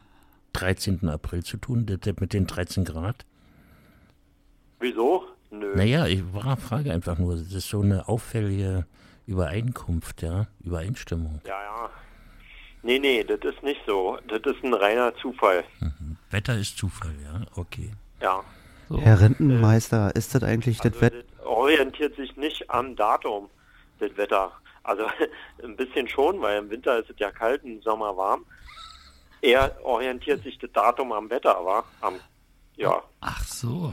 [0.52, 1.08] 13.
[1.08, 3.26] April zu tun, das, das mit den 13 Grad?
[4.78, 5.26] Wieso?
[5.50, 5.74] Nö.
[5.74, 8.86] Naja, ich war frage einfach nur, das ist so eine auffällige
[9.26, 11.40] Übereinkunft, ja, Übereinstimmung.
[11.44, 11.90] Ja, ja.
[12.82, 14.18] Nee, nee, das ist nicht so.
[14.28, 15.64] Das ist ein reiner Zufall.
[16.30, 17.90] Wetter ist Zufall, ja, okay.
[18.22, 18.44] Ja.
[18.88, 19.00] so.
[19.00, 21.24] Herr Rentenmeister, ist das eigentlich Also das Wetter?
[21.36, 23.50] das orientiert sich nicht am Datum,
[23.98, 24.52] das Wetter.
[24.82, 25.04] Also
[25.62, 28.44] ein bisschen schon, weil im Winter ist es ja kalt, im Sommer warm.
[29.42, 31.84] Er orientiert sich das Datum am Wetter, war?
[32.00, 32.20] Am,
[32.76, 33.92] ja, Ach so.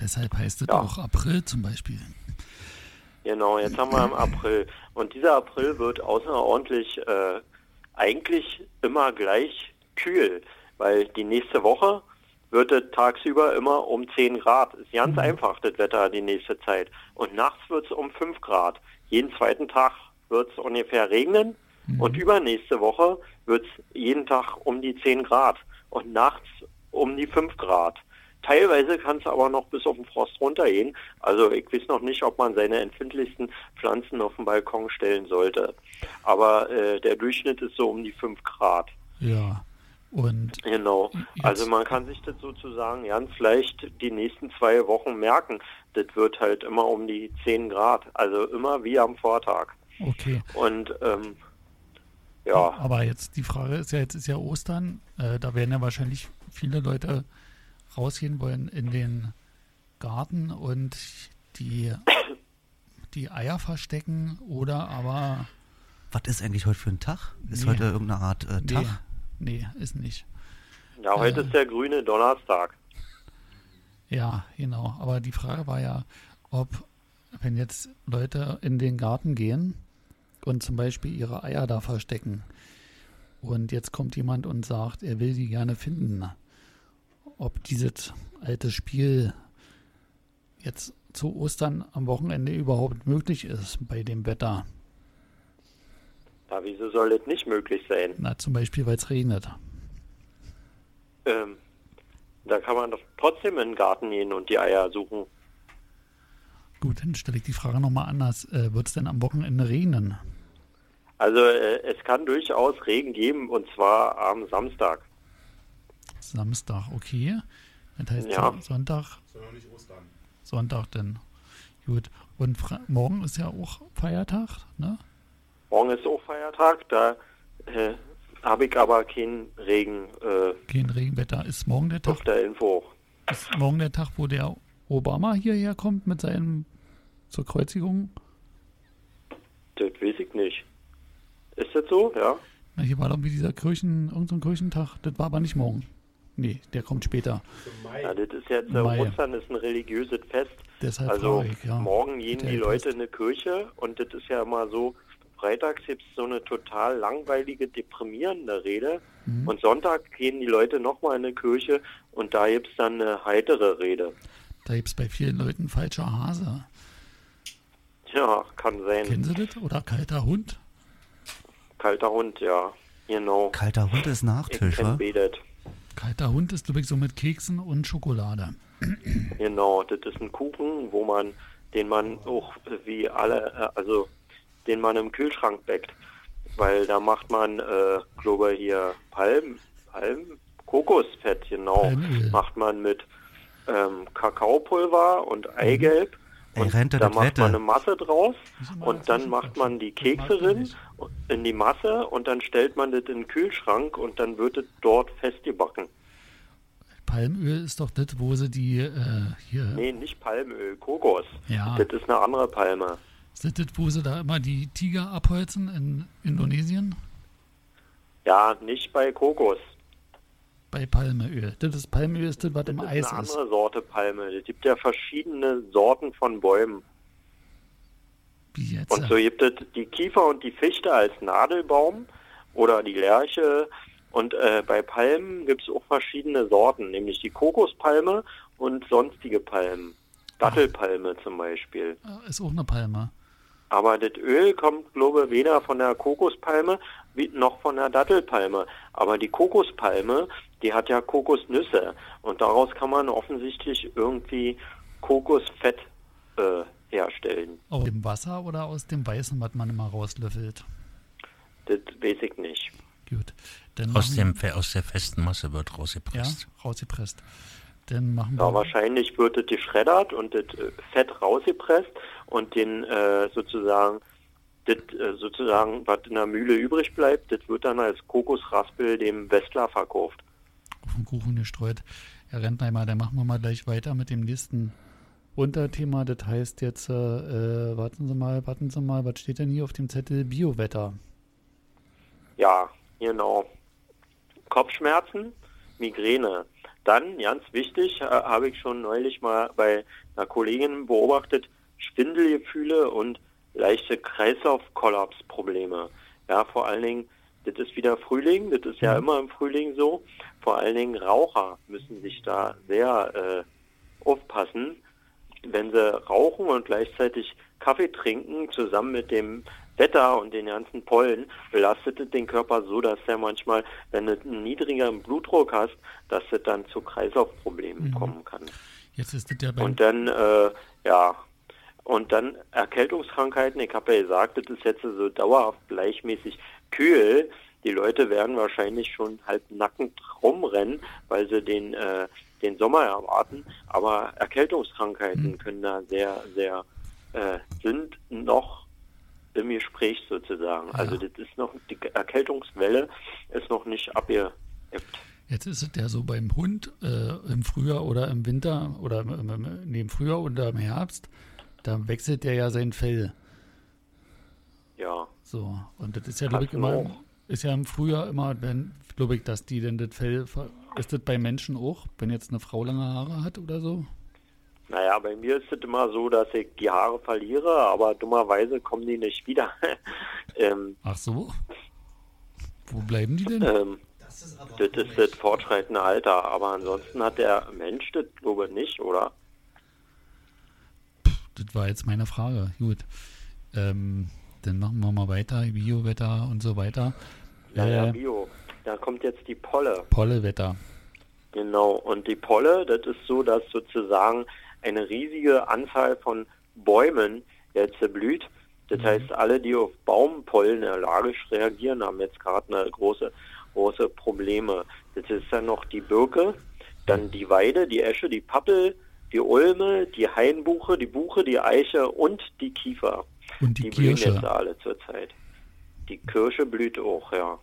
[0.00, 0.80] Deshalb heißt es Ja.
[0.80, 1.98] auch April zum Beispiel.
[3.24, 3.58] genau.
[3.58, 4.66] Jetzt haben wir im April.
[4.94, 7.40] Und dieser April wird außerordentlich äh,
[7.94, 10.42] eigentlich immer gleich kühl,
[10.78, 12.02] weil die nächste Woche
[12.50, 14.72] wird es tagsüber immer um 10 Grad.
[14.74, 16.90] Ist ganz einfach, das Wetter die nächste Zeit.
[17.14, 18.80] Und nachts wird es um 5 Grad.
[19.08, 19.92] Jeden zweiten Tag
[20.28, 21.56] wird es ungefähr regnen.
[21.98, 25.56] Und übernächste Woche wird es jeden Tag um die 10 Grad.
[25.90, 26.46] Und nachts
[26.90, 27.96] um die 5 Grad.
[28.42, 30.96] Teilweise kann es aber noch bis auf den Frost runtergehen.
[31.20, 35.74] Also ich weiß noch nicht, ob man seine empfindlichsten Pflanzen auf den Balkon stellen sollte.
[36.22, 38.90] Aber äh, der Durchschnitt ist so um die 5 Grad.
[39.20, 39.64] Ja.
[40.10, 41.10] Und Genau.
[41.42, 45.58] Also man kann sich das sozusagen ganz leicht die nächsten zwei Wochen merken.
[45.94, 48.06] Das wird halt immer um die 10 Grad.
[48.14, 49.74] Also immer wie am Vortag.
[50.00, 50.42] Okay.
[50.54, 51.36] Und ähm,
[52.44, 55.00] ja, Aber jetzt die Frage ist ja, jetzt ist ja Ostern.
[55.18, 57.24] Äh, da werden ja wahrscheinlich viele Leute
[57.96, 59.32] rausgehen wollen in den
[59.98, 60.96] Garten und
[61.56, 61.92] die,
[63.14, 65.46] die Eier verstecken oder aber
[66.12, 67.34] Was ist eigentlich heute für ein Tag?
[67.50, 67.70] Ist Nee.
[67.72, 68.84] heute irgendeine Art äh, Tag?
[69.38, 70.24] nee, nee, ist nicht.
[71.02, 71.44] ja heute Äh.
[71.44, 72.74] ist der grüne Donnerstag.
[74.08, 74.96] Ja, genau.
[75.00, 76.04] Aber die Frage war ja,
[76.50, 76.68] ob,
[77.42, 79.74] wenn jetzt Leute in den Garten gehen
[80.44, 82.42] und zum Beispiel ihre Eier da verstecken
[83.40, 86.24] und jetzt kommt jemand und sagt, er will die gerne finden,
[87.38, 89.32] ob dieses alte Spiel
[90.58, 94.66] jetzt zu Ostern am Wochenende überhaupt möglich ist bei dem Wetter.
[96.50, 98.14] Ja, wieso soll das nicht möglich sein?
[98.18, 99.48] Na, zum Beispiel, weil es regnet.
[101.26, 101.56] Ähm,
[102.44, 105.26] da kann man doch trotzdem in den Garten gehen und die Eier suchen.
[106.80, 108.44] Gut, dann stelle ich die Frage nochmal anders.
[108.52, 110.16] Äh, Wird es denn am Wochenende regnen?
[111.18, 115.00] Also äh, es kann durchaus Regen geben und zwar am Samstag.
[116.20, 117.38] Samstag, okay.
[117.98, 118.54] Das heißt Ja.
[118.60, 119.18] Sonntag
[119.52, 119.98] nicht Ostern.
[120.44, 121.18] Sonntag denn.
[121.86, 122.10] Gut.
[122.36, 124.98] Und Fra morgen ist ja auch Feiertag, ne?
[125.70, 127.16] Morgen ist auch Feiertag, da
[127.66, 127.94] äh,
[128.42, 131.44] habe ich aber keinen Regen äh, Kein Regenwetter.
[131.44, 132.84] Ist morgen der Tag, auf der Info.
[133.30, 134.54] ist morgen der Tag, wo der
[134.88, 136.64] Obama hierher kommt mit seinem
[137.28, 138.10] zur Kreuzigung?
[139.76, 140.64] Das weiß ich nicht.
[141.56, 142.12] Ist das so?
[142.16, 142.36] Ja.
[142.76, 144.96] Na, hier war doch wie dieser Kirchen, irgendein Kirchentag.
[145.02, 145.84] Das war aber nicht morgen.
[146.36, 147.42] Nee, der kommt später.
[148.00, 149.00] ja das ist jetzt, äh, Mai.
[149.00, 150.50] Ostern ist ein religiöses Fest.
[150.80, 151.80] Deshalb Also ich, ja.
[151.80, 152.60] morgen gehen die etwas.
[152.60, 154.94] Leute in eine Kirche und das ist ja immer so,
[155.36, 159.48] freitags gibt es so eine total langweilige, deprimierende Rede Mhm.
[159.48, 161.80] und Sonntag gehen die Leute nochmal in eine Kirche
[162.12, 164.12] und da gibt es dann eine heitere Rede.
[164.68, 166.62] Da gibt es bei vielen Leuten falscher Hase.
[168.12, 169.06] Ja, kann sein.
[169.06, 169.56] Kennen Sie das?
[169.56, 170.58] Oder kalter Hund?
[171.78, 172.70] Kalter Hund, ja.
[173.06, 173.48] Genau.
[173.48, 174.98] Kalter Hund ist Nachtisch, wa?
[175.96, 178.54] Kalter Hund ist, glaube ich, so mit Keksen und Schokolade.
[179.38, 181.32] Genau, das ist ein Kuchen, wo man,
[181.72, 182.52] den man auch
[182.84, 184.06] wie alle, äh, also
[184.66, 185.92] den man im Kühlschrank backt.
[186.58, 189.58] Weil da macht man, äh, glaube hier Palm,
[189.90, 192.30] Palm, Kokosfett, genau, Palmöl.
[192.30, 193.02] macht man mit
[193.68, 196.16] ähm, Kakaopulver und Eigelb
[196.54, 197.40] Ey, Und Rente, da macht Wette.
[197.42, 198.34] man eine Masse draus
[198.74, 200.68] immer und dann macht man die Kekse drin
[201.28, 204.64] in die Masse und dann stellt man das in den Kühlschrank und dann wird es
[204.80, 205.86] dort festgebacken.
[207.06, 208.90] Palmöl ist doch das, wo sie die äh,
[209.48, 209.64] hier.
[209.64, 211.24] Nee, nicht Palmöl, Kokos.
[211.46, 211.76] Ja.
[211.78, 212.98] Das ist eine andere Palme.
[213.32, 216.94] Ist das das, wo sie da immer die Tiger abholzen in Indonesien?
[218.26, 219.58] Ja, nicht bei Kokos.
[220.70, 221.56] Bei Palmöl.
[221.60, 223.30] Das ist Palmöl ist das, was im Das ist Eis eine ist.
[223.30, 224.24] andere Sorte Palme.
[224.34, 226.82] Es gibt ja verschiedene Sorten von Bäumen.
[228.54, 228.90] Wie jetzt?
[228.92, 232.06] Und so gibt es die Kiefer und die Fichte als Nadelbaum
[232.54, 233.68] oder die Lärche.
[234.10, 238.24] Und äh, bei Palmen gibt es auch verschiedene Sorten, nämlich die Kokospalme
[238.58, 239.94] und sonstige Palmen.
[240.38, 241.96] Dattelpalme zum Beispiel.
[242.26, 243.10] Äh, Ist auch eine Palme.
[243.70, 246.78] Aber das Öl kommt, glaube ich, weder von der Kokospalme
[247.34, 248.66] noch von der Dattelpalme.
[248.94, 250.26] Aber die Kokospalme,
[250.62, 251.94] die hat ja Kokosnüsse.
[252.22, 254.56] Und daraus kann man offensichtlich irgendwie
[255.00, 255.78] Kokosfett
[256.36, 257.58] äh, herstellen.
[257.70, 260.64] Aus dem Wasser oder aus dem Weißen, was man immer rauslöffelt?
[261.66, 262.70] Das weiß ich nicht.
[263.08, 263.32] Gut.
[263.76, 266.48] Dann Aus, dem, aus der festen Masse wird Ja, rausgepresst.
[266.64, 267.22] rausgepresst.
[267.86, 268.54] Dann machen Ja, wir.
[268.54, 271.90] wahrscheinlich wird das geschreddert und das äh, Fett rausgepresst
[272.26, 274.00] und den äh, sozusagen,
[274.66, 279.30] das äh, sozusagen, was in der Mühle übrig bleibt, das wird dann als Kokosraspel dem
[279.30, 280.18] Westler verkauft.
[280.98, 281.82] Den Kuchen gestreut.
[282.28, 284.72] Herr Rentneimer, dann machen wir mal gleich weiter mit dem nächsten
[285.36, 286.04] Unterthema.
[286.04, 289.72] Das heißt jetzt, äh, warten Sie mal, warten Sie mal, was steht denn hier auf
[289.72, 290.24] dem Zettel?
[290.24, 290.92] Biowetter.
[292.36, 292.68] Ja,
[292.98, 293.44] genau.
[294.48, 295.32] Kopfschmerzen,
[295.78, 296.44] Migräne.
[296.84, 299.84] Dann, ganz wichtig, äh, habe ich schon neulich mal bei
[300.16, 303.20] einer Kollegin beobachtet, Schwindelgefühle und
[303.54, 305.90] leichte Kreislaufkollapsprobleme.
[306.28, 307.08] Ja, vor allen Dingen,
[307.52, 310.02] das ist wieder Frühling, das ist ja immer im Frühling so.
[310.40, 314.76] Vor allen Dingen Raucher müssen sich da sehr äh, aufpassen.
[315.46, 319.44] Wenn sie rauchen und gleichzeitig Kaffee trinken, zusammen mit dem
[319.76, 324.20] Wetter und den ganzen Pollen, belastet es den Körper so, dass er manchmal, wenn du
[324.20, 325.76] einen niedrigeren Blutdruck hast,
[326.08, 328.42] dass es dann zu Kreislaufproblemen kommen kann.
[328.94, 330.50] Jetzt ist das ja beim Und dann, äh,
[330.84, 331.14] ja,
[331.88, 333.62] und dann Erkältungskrankheiten.
[333.62, 336.38] Ich habe ja gesagt, das ist jetzt so dauerhaft gleichmäßig
[336.70, 337.30] kühl.
[337.64, 342.06] Die Leute werden wahrscheinlich schon halb nackend rumrennen, weil sie den, äh,
[342.42, 343.42] den Sommer erwarten.
[343.68, 346.62] Aber Erkältungskrankheiten können da sehr, sehr,
[347.14, 348.66] äh, sind noch
[349.32, 350.70] im Gespräch sozusagen.
[350.72, 352.90] Also das ist noch, die Erkältungswelle
[353.30, 354.34] ist noch nicht abgeebbt.
[355.28, 359.30] Jetzt ist es ja so beim Hund äh, im Frühjahr oder im Winter oder im,
[359.30, 361.08] im, im, im Frühjahr oder im Herbst,
[361.62, 363.12] da wechselt der ja sein Fell.
[364.76, 365.08] Ja.
[365.22, 366.90] So, und das ist ja, glaube ich, immer, auch.
[367.26, 370.24] ist ja im Frühjahr immer, wenn, glaube ich, dass die denn das Fell,
[370.76, 373.84] ist das bei Menschen auch, wenn jetzt eine Frau lange Haare hat oder so?
[374.68, 378.86] Naja, bei mir ist es immer so, dass ich die Haare verliere, aber dummerweise kommen
[378.86, 379.50] die nicht wieder.
[380.36, 381.32] ähm, Ach so?
[382.66, 383.42] Wo bleiben die denn?
[383.42, 383.78] ähm,
[384.58, 389.12] das ist das fortschreitende Alter, aber ansonsten hat der Mensch das, glaube ich, nicht, oder?
[391.44, 392.50] Das war jetzt meine Frage.
[392.58, 392.78] Gut.
[393.54, 394.08] Ähm,
[394.42, 395.42] dann machen wir mal weiter.
[395.42, 396.92] Biowetter und so weiter.
[397.54, 398.28] Naja, Äh, Bio.
[398.64, 399.82] Da kommt jetzt die Polle.
[399.90, 400.56] Pollewetter.
[401.32, 404.24] Genau, und die Polle, das ist so, dass sozusagen
[404.62, 406.26] eine riesige Anzahl von
[406.56, 407.22] Bäumen
[407.54, 408.28] jetzt blüht.
[408.68, 413.10] Das heißt, alle, die auf Baumpollen allergisch reagieren, haben jetzt gerade eine große,
[413.54, 414.64] große Probleme.
[414.94, 416.34] Das ist dann noch die Birke,
[416.86, 418.74] dann die Weide, die Esche, die Pappel,
[419.12, 423.04] die Ulme, die Hainbuche, die Buche, die Eiche und die Kiefer.
[423.40, 424.10] Und die die blühen Kirsche.
[424.10, 425.10] jetzt alle zurzeit.
[425.88, 427.38] Die Kirsche blüht auch, ja.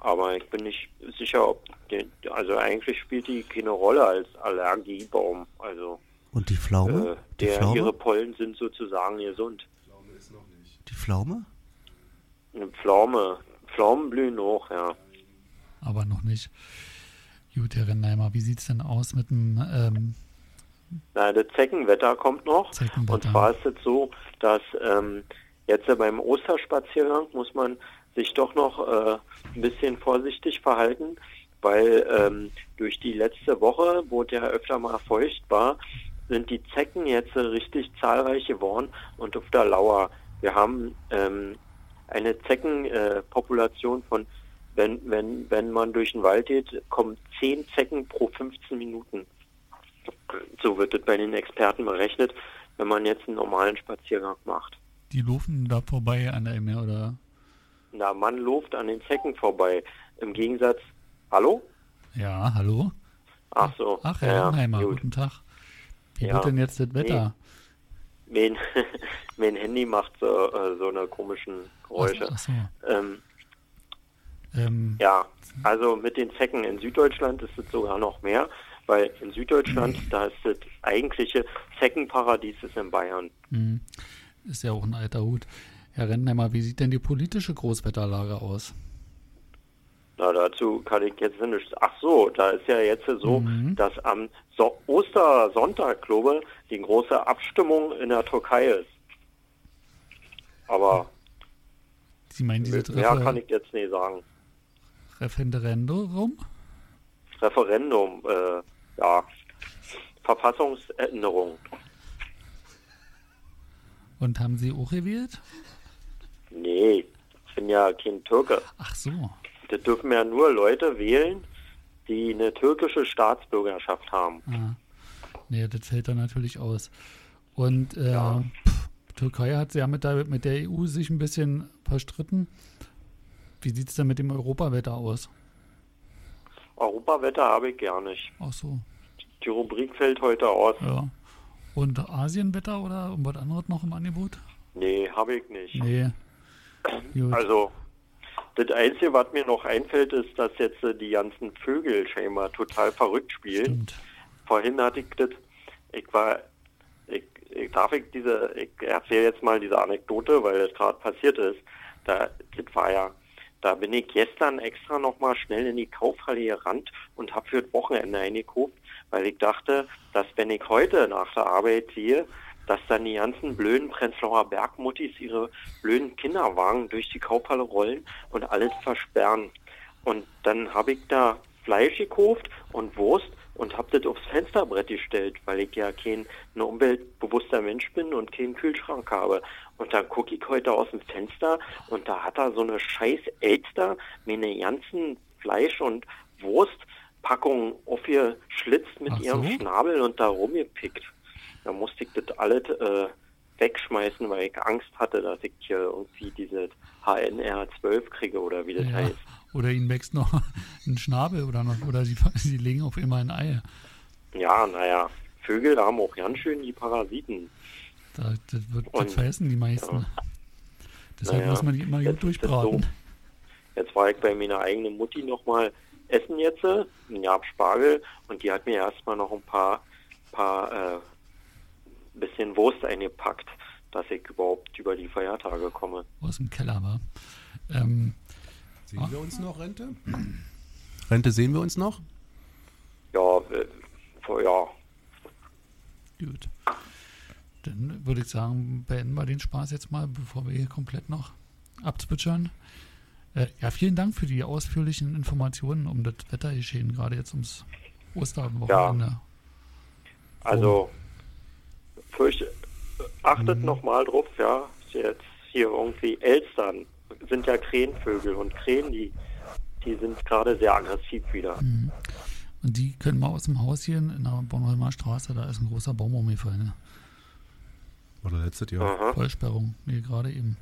[0.00, 5.46] Aber ich bin nicht sicher, ob die, also eigentlich spielt die keine Rolle als Allergiebaum.
[5.58, 6.00] Also
[6.32, 7.12] Und die Pflaume?
[7.12, 7.76] äh, die der, Pflaume?
[7.76, 9.66] ihre Pollen sind sozusagen gesund.
[10.88, 11.44] die Pflaume?
[12.54, 13.38] Eine Pflaume,
[13.74, 14.94] Pflaumen blühen auch, ja.
[15.80, 16.50] Aber noch nicht.
[17.54, 20.14] Gut, Herr Rennheimer, wie sieht es denn aus mit dem ähm,
[21.14, 22.70] Na, das Zeckenwetter kommt noch.
[22.70, 23.12] Zeckenwetter?
[23.12, 25.24] Und zwar ist es so, dass ähm,
[25.66, 27.76] jetzt äh, beim Osterspaziergang muss man
[28.14, 29.18] sich doch noch äh,
[29.54, 31.16] ein bisschen vorsichtig verhalten,
[31.62, 35.78] weil ähm, durch die letzte Woche, wo der öfter mal feucht war,
[36.28, 40.10] sind die Zecken jetzt äh, richtig zahlreich geworden und auf der Lauer.
[40.40, 41.56] Wir haben ähm,
[42.08, 44.26] eine Zeckenpopulation von,
[44.74, 49.26] wenn, wenn, wenn man durch den Wald geht, kommen 10 Zecken pro 15 Minuten.
[50.62, 52.32] So wird es bei den Experten berechnet,
[52.76, 54.78] wenn man jetzt einen normalen Spaziergang macht.
[55.12, 57.14] die laufen da vorbei an der Emme oder?
[57.92, 59.84] Na, man läuft an den Zecken vorbei.
[60.20, 60.78] Im Gegensatz,
[61.30, 61.62] hallo?
[62.14, 62.90] Ja, hallo?
[63.50, 64.00] Ach so.
[64.02, 64.90] Ach, Herr ja, Rennheimer, gut.
[64.96, 65.32] guten Tag.
[66.14, 66.34] Wie Ja.
[66.34, 67.34] wird denn jetzt das Wetter?
[68.26, 68.56] mein,
[69.36, 72.28] mein Handy macht so, äh, so eine komischen Geräusche.
[72.32, 72.52] Ach so.
[72.88, 73.20] Ähm,
[74.54, 75.24] Ähm, ja,
[75.62, 78.48] also mit den Zecken in Süddeutschland ist es sogar noch mehr,
[78.86, 81.44] weil in Süddeutschland, da ist das eigentliche
[81.78, 83.30] Zeckenparadies ist in Bayern.
[83.50, 83.80] hm,
[84.44, 85.46] ist ja auch ein alter Hut.
[85.92, 88.74] Herr Rentnehmer, wie sieht denn die politische Großwetterlage aus?
[90.18, 91.72] Na, dazu kann ich jetzt nicht.
[91.80, 93.74] Ach so, da ist ja jetzt so, Mhm.
[93.76, 98.88] dass am so Ostersonntag, glaube ich, die große Abstimmung in der Türkei ist.
[100.68, 101.06] Aber
[102.30, 104.22] Sie meinen dieses mehr kann ich jetzt nicht sagen.
[105.20, 106.38] Referendum?
[107.40, 108.62] Referendum, äh,
[109.02, 109.24] ja,
[110.22, 111.58] Verfassungsänderung.
[114.20, 115.40] Und haben Sie auch gewählt?
[116.50, 117.04] Nee,
[117.48, 118.62] ich bin ja kein Türke.
[118.78, 119.10] Ach so.
[119.68, 121.42] Da dürfen ja nur Leute wählen,
[122.06, 124.42] die eine türkische Staatsbürgerschaft haben.
[124.46, 124.76] Ah.
[125.48, 126.90] Nee, das fällt dann natürlich aus.
[127.54, 132.48] Und äh, pff, Türkei hat ja mit der, mit der EU sich ein bisschen verstritten.
[133.60, 135.28] Wie sieht es denn mit dem Europawetter aus?
[136.76, 138.32] Europawetter habe ich gar nicht.
[138.40, 138.78] Ach so,
[139.44, 140.76] Die Rubrik fällt heute aus.
[140.80, 141.08] ja.
[141.74, 144.38] Und Asienwetter oder irgendwas anderes noch im Angebot?
[144.74, 145.74] Nee, habe ich nicht.
[145.82, 146.10] Nee.
[147.14, 147.32] Gut.
[147.32, 147.70] Also,
[148.56, 152.92] das Einzige, was mir noch einfällt, ist, dass jetzt äh, die ganzen Vögel scheinbar total
[152.92, 153.64] verrückt spielen.
[153.64, 153.94] Stimmt.
[154.46, 155.30] Vorhin hatte ich das,
[155.92, 156.40] ich war,
[157.06, 161.38] ich, ich darf ich diese, ich erzähle jetzt mal diese Anekdote, weil das gerade passiert
[161.38, 161.60] ist.
[162.04, 163.10] Da, das war ja,
[163.62, 167.72] da bin ich gestern extra nochmal schnell in die Kaufhalle gerannt und habe für das
[167.72, 168.74] Wochenende eingekauft,
[169.12, 172.26] weil ich dachte, dass wenn ich heute nach der Arbeit sehe,
[172.66, 175.50] dass dann die ganzen blöden Prenzlauer Bergmuttis ihre
[175.82, 179.50] blöden Kinderwagen durch die Kaufhalle rollen und alles versperren.
[180.04, 185.36] Und dann habe ich da Fleisch gekauft und Wurst und habe das aufs Fensterbrett gestellt,
[185.44, 189.42] weil ich ja kein ein umweltbewusster Mensch bin und keinen Kühlschrank habe.
[189.76, 191.58] Und dann gucke ich heute aus dem Fenster
[191.88, 196.06] und da hat er so eine scheiß Elster meine ganzen Fleisch- und
[197.22, 199.24] Wurstpackungen aufgeschlitzt mit Ach so?
[199.24, 201.02] ihrem Schnabel und da rumgepickt.
[201.64, 203.08] Da musste ich das alles äh,
[203.58, 206.68] wegschmeißen, weil ich Angst hatte, dass ich hier irgendwie diese
[207.04, 208.92] HNR12 kriege oder wie das Ja.
[208.92, 209.16] heißt.
[209.54, 210.32] Oder ihnen wächst noch
[210.86, 213.60] ein Schnabel oder noch, oder sie, sie legen auf immer ein Ei.
[214.34, 215.08] Ja, naja,
[215.42, 217.50] Vögel haben auch ganz schön die Parasiten.
[218.14, 220.04] Da, das wird Und- das vergessen die meisten.
[221.20, 222.80] Deshalb Naja, muss man die immer gut durchbraten.
[222.82, 222.88] so.
[223.80, 225.72] Jetzt war ich bei meiner eigenen Mutti nochmal
[226.12, 229.82] essen jetzt, äh, ein Jahr Spargel, und die hat mir erstmal noch ein paar,
[230.30, 230.98] paar äh,
[232.14, 233.48] bisschen Wurst eingepackt,
[233.90, 236.04] dass ich überhaupt über die Feiertage komme.
[236.20, 237.00] Aus dem Keller war.
[237.70, 238.14] Ähm,
[238.86, 239.88] Sehen wir uns noch, Rente?
[241.10, 242.00] Rente sehen wir uns noch?
[243.14, 243.66] Ja, äh,
[244.20, 244.66] vor- ja,
[246.18, 246.48] gut.
[247.62, 251.32] Dann würde ich sagen, beenden wir den Spaß jetzt mal, bevor wir hier komplett noch
[251.82, 252.50] abzwitschern.
[253.34, 257.64] Äh, ja, vielen Dank für die ausführlichen Informationen um das Wettergeschehen, gerade jetzt ums
[258.14, 259.18] Osterwochenende.
[260.44, 260.90] Also,
[262.10, 262.44] fürcht,
[263.22, 263.64] achtet Mhm.
[263.64, 266.84] noch mal drauf, ja, jetzt hier irgendwie Elstern
[267.28, 269.12] sind ja Krähenvögel und Krähen, die,
[269.84, 271.60] die sind gerade sehr aggressiv wieder.
[271.62, 271.90] Mhm.
[272.62, 275.68] Und die können mal aus dem Haus hier in der Bornholmer Straße, da ist ein
[275.68, 276.58] großer Baum umgefallen.
[276.64, 276.72] Ne?
[278.24, 278.82] Oder letztes Jahr.
[278.82, 279.12] Aha.
[279.14, 280.56] Vollsperrung, nee, gerade eben.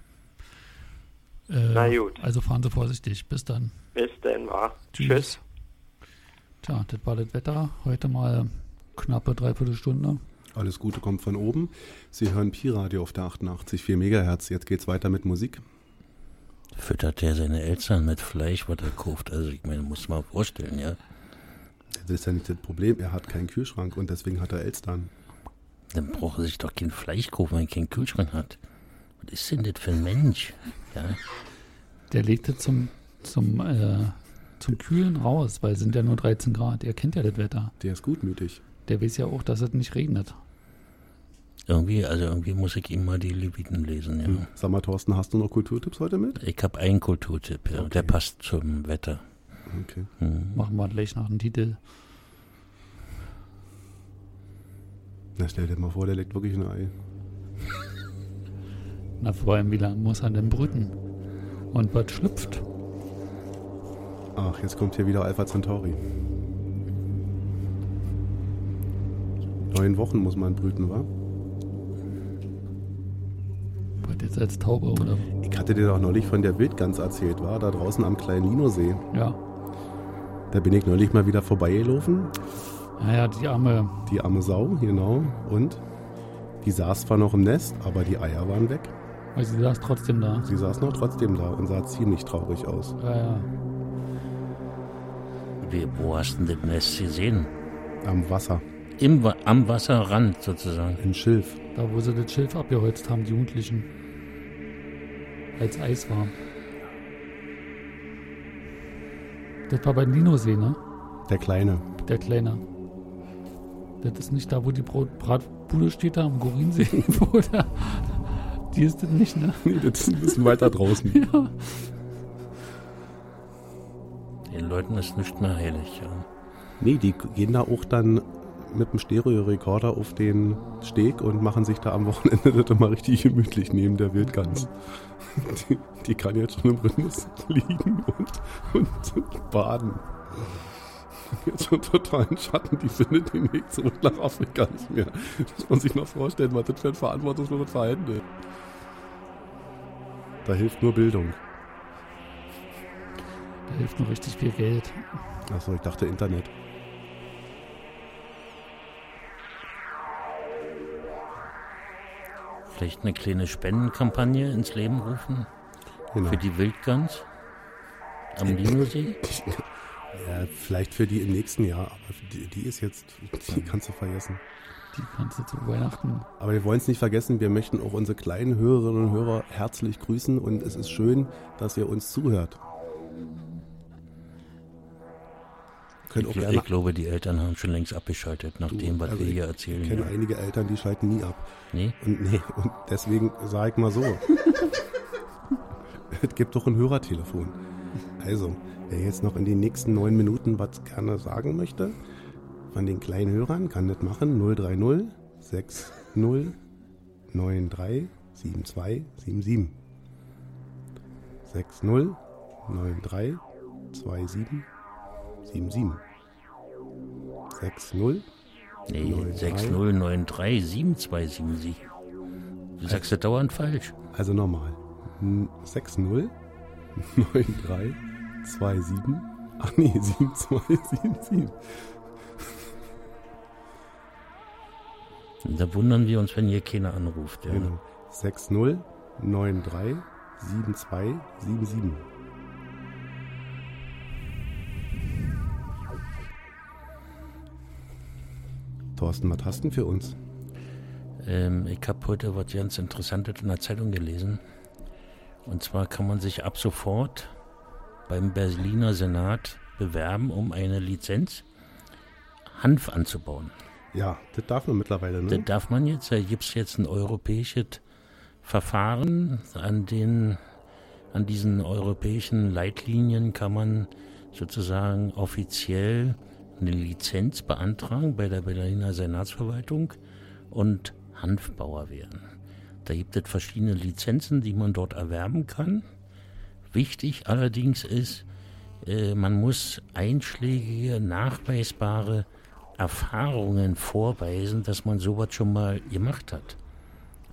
[1.51, 2.19] Äh, Na gut.
[2.23, 3.27] Also fahren Sie vorsichtig.
[3.27, 3.71] Bis dann.
[3.95, 4.77] Bis denn, war.
[4.93, 5.09] Tschüss.
[5.09, 5.39] Tschüss.
[6.63, 7.71] Tja, das war das Wetter.
[7.85, 8.47] Heute mal
[8.97, 10.19] knappe Dreiviertelstunde.
[10.55, 11.71] Alles Gute kommt von oben.
[12.11, 14.49] Sie hören Pi-Radio auf der 88,4 Megahertz.
[14.49, 15.61] Jetzt geht's weiter mit Musik.
[16.77, 19.33] Füttert der seine Eltern mit Fleisch, was er kauft?
[19.33, 20.97] Also ich meine, muss man vorstellen, ja.
[22.03, 23.01] Das ist ja nicht das Problem.
[23.01, 25.09] Er hat keinen Kühlschrank und deswegen hat er Elstern.
[25.95, 28.59] Dann braucht er sich doch kein Fleisch kaufen, wenn er keinen Kühlschrank hat.
[29.23, 30.53] Was ist denn das für ein Mensch?
[30.95, 31.05] Ja,
[32.13, 32.89] Der legte zum,
[33.23, 34.07] zum, äh,
[34.59, 36.85] zum Kühlen raus, weil es sind ja nur 13 Grad.
[36.85, 37.73] Er kennt ja das Wetter.
[37.83, 38.61] Der ist gutmütig.
[38.89, 40.35] Der weiß ja auch, dass es nicht regnet.
[41.69, 44.27] irgendwie, also irgendwie muss ich ihm mal die Leviten lesen, ja.
[44.27, 44.47] Hm.
[44.55, 46.43] Sag mal, Thorsten, hast du noch Kulturtipps heute mit?
[46.43, 47.85] Ich habe einen Kulturtipp, ja.
[47.85, 49.21] Der passt zum Wetter.
[49.83, 50.05] Okay.
[50.19, 50.57] Hm.
[50.57, 51.77] Machen wir gleich nach dem Titel.
[55.39, 56.89] Na, stell dir mal vor, der legt wirklich ein Ei.
[59.23, 60.91] Na, vor allem, wie lange muss er denn brüten?
[61.73, 62.63] Und was schlüpft?
[64.37, 65.95] Ach, jetzt kommt hier wieder Alpha Centauri.
[69.77, 71.05] Neun Wochen muss man brüten, wa?
[74.09, 75.17] Was jetzt als Taube oder?
[75.43, 78.95] Ich hatte dir doch neulich von der Wildgans erzählt, war da draußen am kleinen Linosee.
[79.15, 79.35] Ja.
[80.53, 82.23] Da bin ich neulich mal wieder vorbeigelaufen.
[83.01, 85.23] Naja, die arme, Die arme Sau, genau.
[85.51, 85.81] Und
[86.67, 88.81] Die saß zwar noch im Nest, aber die Eier waren weg.
[89.37, 90.43] Also sie saß trotzdem da.
[90.43, 92.95] Sie saß noch trotzdem da und sah ziemlich traurig aus.
[93.03, 93.41] Ja, ja.
[95.71, 97.47] Wie, wo hast du denn das gesehen?
[98.07, 98.61] Am Wasser,
[98.99, 100.97] Im, am Wasserrand sozusagen.
[101.05, 101.55] in Schilf.
[101.77, 103.85] Da, wo sie das Schilf abgeholzt haben, die Jugendlichen.
[105.61, 106.27] Als Eis war.
[109.71, 110.75] Das war bei Ninosee, ne?
[111.29, 111.81] Der Kleine.
[112.09, 112.59] Der Kleine.
[114.03, 117.05] Das ist nicht da, wo die Brot Bratbude steht, da am Gorinsee.
[117.07, 117.67] wo da,
[118.81, 119.53] die ist das nicht, ne?
[119.65, 121.13] Nee, das ist ein bisschen weiter draußen.
[121.33, 121.51] Ja.
[124.59, 126.01] Den Leuten ist nicht mehr heilig.
[126.03, 126.11] Ja.
[126.81, 128.21] Nee, die gehen da auch dann
[128.75, 133.23] mit dem Stereo-Rekorder auf den Steg und machen sich da am Wochenende das immer richtig
[133.23, 134.69] gemütlich neben der Wildgans.
[135.69, 138.05] Die, die kann jetzt schon im Rhythmus liegen
[138.75, 139.95] und, und baden.
[141.47, 145.07] Jetzt schon totalen Schatten, die findet den Weg zurück nach Afrika nicht mehr.
[145.39, 148.23] Muss man sich noch vorstellen, was das für ein verantwortungsloses Verhalten ist.
[150.51, 151.33] Da hilft nur Bildung.
[153.69, 154.93] Da hilft noch richtig viel Geld.
[155.55, 156.51] Achso, ich dachte Internet.
[162.75, 165.47] Vielleicht eine kleine Spendenkampagne ins Leben rufen
[166.15, 166.31] Genau.
[166.31, 167.23] für die Wildgans
[168.41, 169.15] am Linosee.
[170.29, 173.05] Ja, vielleicht für die im nächsten Jahr, aber die, die ist jetzt,
[173.55, 174.39] die kannst du vergessen.
[174.97, 175.03] Die
[175.37, 176.21] du zu Weihnachten.
[176.39, 179.99] Aber wir wollen es nicht vergessen, wir möchten auch unsere kleinen Hörerinnen und Hörer herzlich
[180.01, 181.27] grüßen und es ist schön,
[181.59, 182.59] dass ihr uns zuhört.
[186.09, 189.11] Könnt auch Ich, gerne, ich glaube, die Eltern haben schon längst abgeschaltet, nach dem, was
[189.11, 189.83] also wir ich hier Ich erzählen.
[189.89, 190.07] kenne Ja.
[190.09, 191.37] einige Eltern, die schalten nie ab.
[191.73, 191.93] Nee?
[192.05, 194.03] Und nee, und deswegen sage ich mal so.
[196.23, 197.49] es gibt doch ein Hörertelefon.
[198.25, 198.57] Also,
[198.89, 201.93] wer jetzt noch in den nächsten neun Minuten was gerne sagen möchte,
[202.73, 204.39] von den kleinen Hörern, kann das machen.
[204.39, 205.09] 030
[205.41, 209.71] 60 93 72 77.
[211.53, 211.83] 60
[212.69, 213.37] 93
[213.93, 214.47] 27
[215.53, 215.91] 77.
[217.61, 218.23] 60
[218.91, 220.59] Nee, 03.
[220.59, 221.75] 60937277.
[222.79, 223.93] Du sagst das dauernd falsch.
[224.13, 224.75] Also nochmal.
[225.65, 226.05] 60
[227.17, 227.95] 93
[228.45, 229.01] 27
[229.63, 231.51] Ach nee, 7277.
[235.45, 237.45] Da wundern wir uns, wenn hier keiner anruft.
[237.47, 237.53] Ja.
[237.53, 237.81] Genau.
[238.11, 238.79] 60
[239.23, 239.97] 93
[240.41, 241.93] 72 77.
[248.97, 250.15] Thorsten, was hast du denn für uns?
[251.27, 254.41] Ähm, ich habe heute was ganz Interessantes in der Zeitung gelesen.
[255.47, 257.29] Und zwar kann man sich ab sofort
[258.11, 261.45] beim Berliner Senat bewerben, um eine Lizenz
[262.63, 263.51] Hanf anzubauen.
[263.95, 265.43] Ja, das darf man mittlerweile, Das ne?
[265.43, 266.13] darf man jetzt.
[266.13, 267.81] Da gibt es jetzt ein europäisches
[268.43, 269.41] Verfahren.
[269.55, 270.39] An, den,
[271.13, 273.89] an diesen europäischen Leitlinien kann man
[274.33, 276.15] sozusagen offiziell
[276.61, 279.95] eine Lizenz beantragen bei der Berliner Senatsverwaltung
[280.51, 282.21] und Hanfbauer werden.
[282.85, 285.83] Da gibt es verschiedene Lizenzen, die man dort erwerben kann.
[286.73, 288.25] Wichtig allerdings ist,
[288.87, 292.27] äh, man muss einschlägige, nachweisbare
[292.81, 296.57] Erfahrungen vorweisen, dass man sowas schon mal gemacht hat.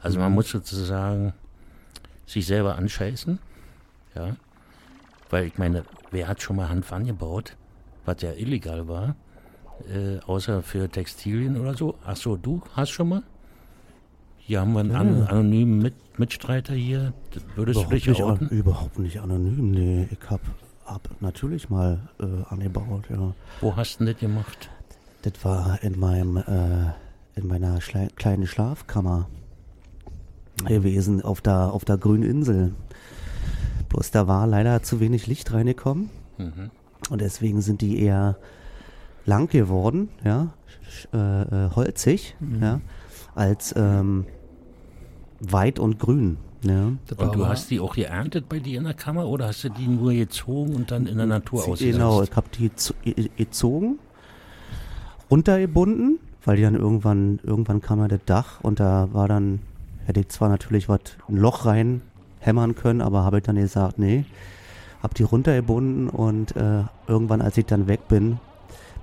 [0.01, 1.31] Also man muss sozusagen
[2.25, 3.39] sich selber anscheißen,
[4.13, 4.35] ja,
[5.29, 7.55] weil ich meine, wer hat schon mal Hanf angebaut,
[8.05, 9.15] was ja illegal war,
[9.89, 11.95] äh, außer für Textilien oder so.
[12.05, 13.23] Ach so, du hast schon mal?
[14.39, 17.13] Hier haben wir einen an, anonymen Mit Mitstreiter hier.
[17.33, 20.09] Das Würdest Überhaupt du dich nicht, an, überhaupt nicht anonym, nee.
[20.11, 20.41] Ich hab,
[20.85, 23.33] hab natürlich mal äh, angebaut, ja.
[23.61, 24.69] Wo hast du denn das gemacht?
[25.33, 29.27] Das war in meinem, äh, in meiner Schle kleinen Schlafkammer
[30.65, 32.73] gewesen, auf der, auf der grünen Insel.
[33.89, 36.09] Bloß da war leider zu wenig Licht reingekommen.
[36.37, 36.71] Mhm.
[37.09, 38.37] Und deswegen sind die eher
[39.25, 40.53] lang geworden, ja,
[41.13, 42.79] äh, äh, holzig, ja,
[43.35, 44.25] als ähm,
[45.39, 46.37] weit und grün.
[46.63, 46.93] Ja.
[47.17, 49.87] Und du hast die auch geerntet bei dir in der Kammer oder hast du die
[49.87, 51.93] nur gezogen und dann in der Natur ausgesetzt?
[51.93, 52.71] Genau, ich habe die
[53.37, 53.99] gezogen,
[55.29, 59.59] runtergebunden, weil die dann irgendwann, irgendwann kam ja das Dach und da war dann,
[60.05, 62.01] hätte ich zwar natürlich was, ein Loch rein
[62.39, 64.25] hämmern können, aber habe ich dann gesagt, nee,
[65.03, 68.39] hab die runtergebunden und äh, irgendwann, als ich dann weg bin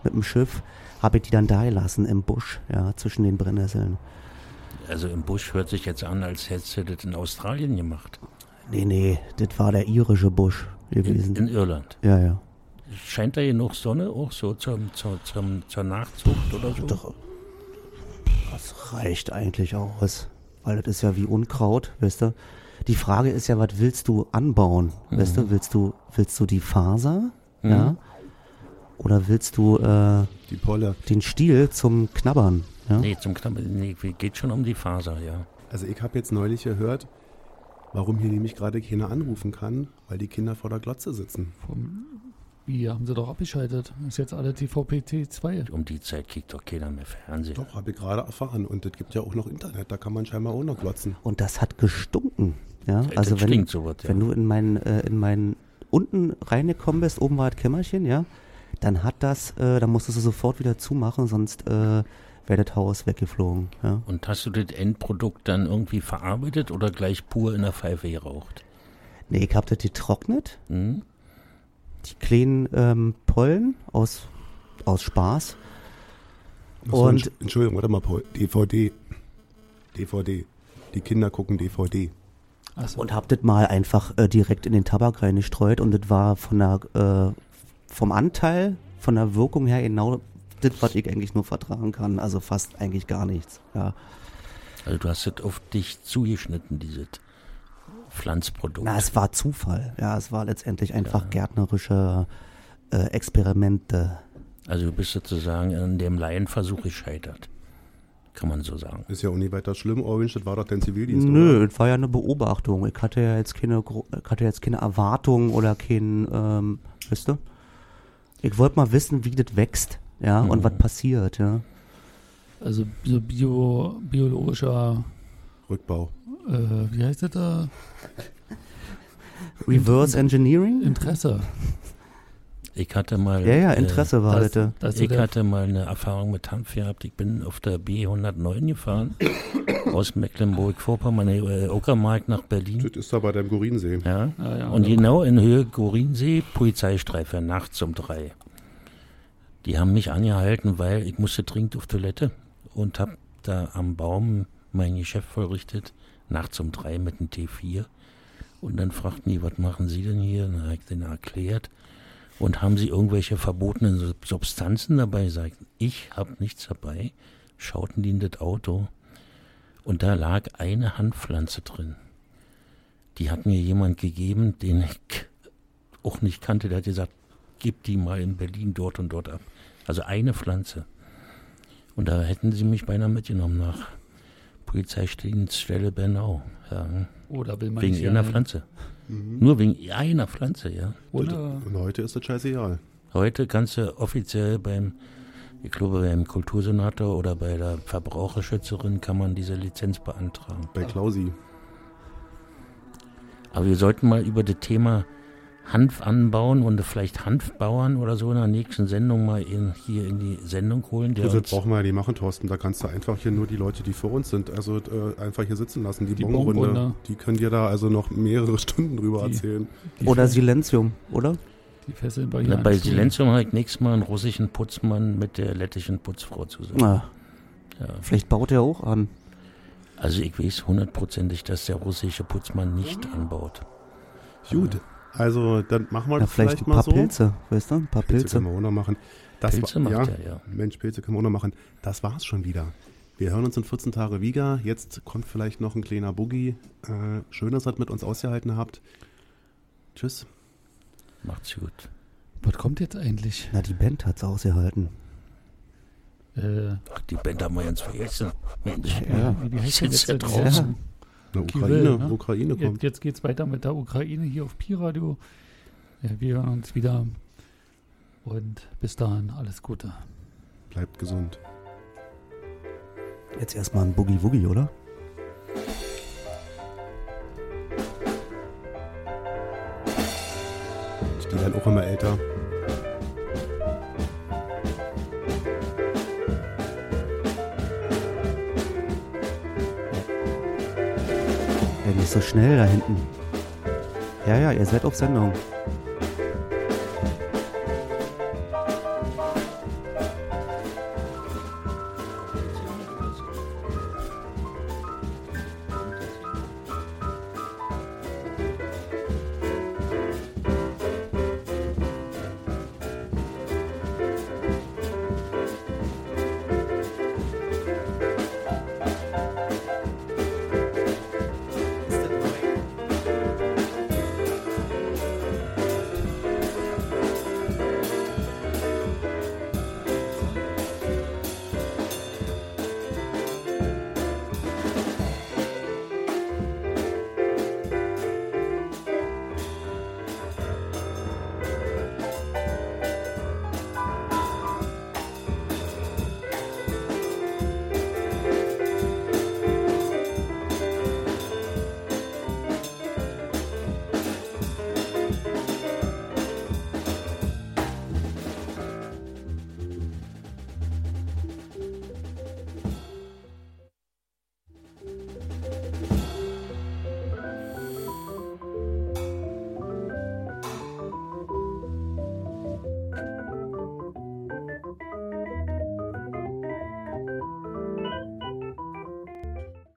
[0.02, 0.62] mit dem Schiff,
[1.02, 3.98] habe ich die dann da gelassen im Busch, ja, zwischen den Brennnesseln.
[4.88, 8.18] Also im Busch hört sich jetzt an, als hättest du das in Australien gemacht.
[8.70, 11.36] Nee, nee, das war der irische Busch In, gewesen.
[11.36, 11.98] in Irland.
[12.02, 12.40] ja, ja.
[13.06, 16.86] Scheint da genug Sonne auch so zum, zur, zum, zur Nachzucht oder so?
[16.86, 17.14] Doch.
[18.52, 20.28] Das reicht eigentlich aus,
[20.62, 22.34] weil das ist ja wie Unkraut, weißt du.
[22.86, 24.92] Die Frage ist ja, was willst du anbauen?
[25.10, 27.30] Weißt du, willst du, willst du die Faser?
[27.62, 27.96] Ja.
[28.98, 30.94] Oder willst du äh, Die Polle.
[31.08, 32.64] den Stiel zum Knabbern?
[32.88, 32.98] Ja?
[32.98, 35.46] Nee, zum Knabbern, nee, geht schon um die Faser, ja.
[35.70, 37.08] Also ich habe jetzt neulich gehört,
[37.92, 41.52] warum hier nämlich gerade keiner anrufen kann, weil die Kinder vor der Glotze sitzen.
[41.66, 42.04] Vom,
[42.66, 43.92] wie haben sie doch abgeschaltet?
[44.08, 45.64] Ist jetzt alle TVP 2.
[45.70, 47.54] Um die Zeit kriegt doch keiner mehr Fernsehen.
[47.54, 48.64] Doch, habe ich gerade erfahren.
[48.66, 51.16] Und es gibt ja auch noch Internet, da kann man scheinbar auch noch glotzen.
[51.22, 52.54] Und das hat gestunken.
[52.86, 54.08] Ja, Das also wenn, stinkt sowas, ja.
[54.10, 55.56] wenn du in meinen, äh, in meinen
[55.90, 58.24] unten reingekommen bist, oben war das Kämmerchen, ja,
[58.80, 62.02] dann hat das, äh, dann musstest du sofort wieder zumachen, sonst äh,
[62.46, 63.68] wäre das Haus weggeflogen.
[63.82, 64.02] Ja.
[64.06, 68.64] Und hast du das Endprodukt dann irgendwie verarbeitet oder gleich pur in der Pfeife geraucht?
[69.30, 71.02] Nee, ich hab das getrocknet, Hm?
[72.06, 74.22] Die kleinen ähm, Pollen aus,
[74.84, 75.56] aus Spaß.
[76.90, 78.24] So, Und- Entschuldigung, warte mal, Paul.
[78.36, 78.92] DVD.
[79.96, 80.44] DVD.
[80.94, 82.10] Die Kinder gucken DVD.
[82.76, 83.00] Achso.
[83.00, 86.58] Und hab das mal einfach äh, direkt in den Tabak reingestreut und das war von
[86.58, 87.40] der, äh,
[87.92, 90.20] vom Anteil, von der Wirkung her genau
[90.60, 92.18] das, was ich eigentlich nur vertragen kann.
[92.18, 93.60] Also fast eigentlich gar nichts.
[93.74, 93.94] Ja.
[94.84, 97.06] Also du hast das auf dich zugeschnitten, dieses
[98.14, 98.84] Pflanzprodukt.
[98.84, 99.94] Na, es war Zufall.
[100.00, 102.26] Ja, es war letztendlich einfach gärtnerische
[102.90, 104.18] äh, Experimente.
[104.66, 107.48] Also du bist sozusagen an dem Laienversuch gescheitert.
[108.34, 109.04] Kann man so sagen.
[109.08, 111.68] Ist ja auch nicht weiter schlimm, Orange, das war doch dein Zivildienst, Nö, oder?
[111.70, 112.86] es war ja eine Beobachtung.
[112.86, 113.84] Ich hatte ja jetzt keine,
[114.28, 116.78] hatte jetzt keine Erwartung oder kein, ähm,
[117.10, 117.38] weißt du?
[118.42, 120.64] Ich wollte mal wissen, wie das wächst, ja, und Mhm.
[120.64, 121.60] was passiert, ja.
[122.60, 125.04] Also so bio, biologischer,
[125.70, 126.10] Rückbau.
[126.48, 127.68] Äh, wie heißt das da?
[129.66, 130.82] Reverse Engineering?
[130.82, 131.40] Interesse.
[132.76, 133.46] Ich hatte mal.
[133.46, 134.70] Ja, ja, äh, Interesse war das- das.
[134.80, 137.04] das ich hatte mal eine Erfahrung mit Hanf gehabt.
[137.04, 139.14] Ich bin auf der B109 gefahren,
[139.92, 142.80] aus Mecklenburg-Vorpommern, äh, Uckermark nach Berlin.
[142.82, 144.00] Das ist da bei deinem Gorinsee.
[144.04, 144.32] Ja.
[144.38, 148.32] Ja, ja, Und genau in Höhe Gorinsee, Polizeistreife, nachts um drei.
[149.66, 152.32] Die haben mich angehalten, weil ich musste dringend auf Toilette
[152.74, 155.92] und hab da am Baum mein Geschäft vollrichtet,
[156.28, 157.84] nachts um drei mit dem T4.
[158.60, 160.46] Und dann fragten die, was machen Sie denn hier?
[160.46, 161.70] Dann habe ich denen erklärt.
[162.38, 165.28] Und haben Sie irgendwelche verbotenen Sub- Substanzen dabei?
[165.28, 167.12] Sag ich, ich habe nichts dabei.
[167.58, 168.88] Schauten die in das Auto.
[169.84, 171.94] Und da lag eine Handpflanze drin.
[173.18, 175.26] Die hat mir jemand gegeben, den ich
[176.02, 176.68] auch nicht kannte.
[176.68, 177.12] Der hat gesagt,
[177.58, 179.40] gib die mal in Berlin dort und dort ab.
[179.86, 180.86] Also eine Pflanze.
[181.96, 183.88] Und da hätten sie mich beinahe mitgenommen nach
[184.74, 186.42] Polizeidienststelle Bernau.
[186.68, 186.84] Ja,
[187.28, 188.64] Oder will man wegen einer ja- Pflanze.
[189.06, 190.94] Nur wegen einer Pflanze, ja.
[191.12, 192.80] Oder Und heute ist das scheißegal.
[193.12, 194.94] Heute kannst du offiziell beim,
[195.62, 200.68] ich glaube beim Kultursenator oder bei der Verbraucherschützerin kann man diese Lizenz beantragen.
[200.74, 201.32] Bei Klausi.
[203.52, 205.04] Aber wir sollten mal über das Thema
[205.66, 210.18] Hanf anbauen und vielleicht Hanfbauern oder so in der nächsten Sendung mal in, hier in
[210.18, 211.14] die Sendung holen.
[211.14, 212.48] Der Das brauchen wir ja nicht machen, Thorsten.
[212.48, 215.42] Da kannst du einfach hier nur die Leute, die vor uns sind, also äh, einfach
[215.44, 216.06] hier sitzen lassen.
[216.06, 216.94] Die, Die Bongrunde, Bongrunde.
[217.08, 219.68] die können dir da also noch mehrere Stunden drüber Die- erzählen.
[220.00, 221.34] die, Oder Silenzium, oder?
[221.86, 222.74] die Fesseln bei na, bei.
[222.74, 226.78] Silenzium habe ich nächstes Mal einen russischen Putzmann mit der lettischen Putzfrau zusammen.
[226.80, 227.04] Na,
[227.80, 227.86] Ja.
[228.02, 229.08] vielleicht baut er auch an.
[229.96, 233.60] Also ich weiß hundertprozentig, dass der russische Putzmann nicht anbaut.
[234.50, 234.78] Gut,
[235.14, 236.90] also dann machen wir Ja, das vielleicht vielleicht ein mal paar so.
[236.92, 237.74] Pilze, weißt du?
[237.76, 238.36] Ein paar Pilze Pilze.
[238.36, 238.96] können wir auch noch machen.
[239.40, 240.40] Das Pilze war, macht ja, er, ja.
[240.46, 241.52] Mensch, Pilze können wir auch noch machen.
[241.82, 242.72] Das war's schon wieder.
[243.16, 244.60] Wir hören uns in 14 Tage wieder.
[244.64, 246.56] Jetzt kommt vielleicht noch ein kleiner Boogie.
[246.82, 248.80] Äh, schön, dass ihr das mit uns ausgehalten habt.
[249.94, 250.26] Tschüss.
[251.22, 251.72] Macht's gut.
[252.42, 253.48] Was kommt jetzt eigentlich?
[253.52, 254.88] Na, die Band hat's ausgehalten.
[256.36, 258.32] Äh, Ach, die Band haben wir ganz vergessen.
[258.64, 259.36] Mensch, Ja.
[259.42, 260.74] wie, wie heißt jetzt ja das- draußen.
[261.34, 262.12] Na, Ukraine, ne?
[262.12, 262.82] Ukraine Jetzt, kommt.
[262.82, 265.16] jetzt geht's weiter mit der Ukraine hier auf Pi-Radio.
[266.02, 267.06] Ja, wir hören uns wieder.
[268.24, 269.92] Und bis dahin alles Gute.
[270.70, 271.38] Bleibt gesund.
[273.38, 274.70] Jetzt erstmal ein Boogie Woogie, oder?
[281.30, 282.16] Die werden auch immer älter.
[292.04, 292.96] Nicht so schnell da hinten.
[294.26, 295.32] Ja, ja, ihr seid auf Sendung.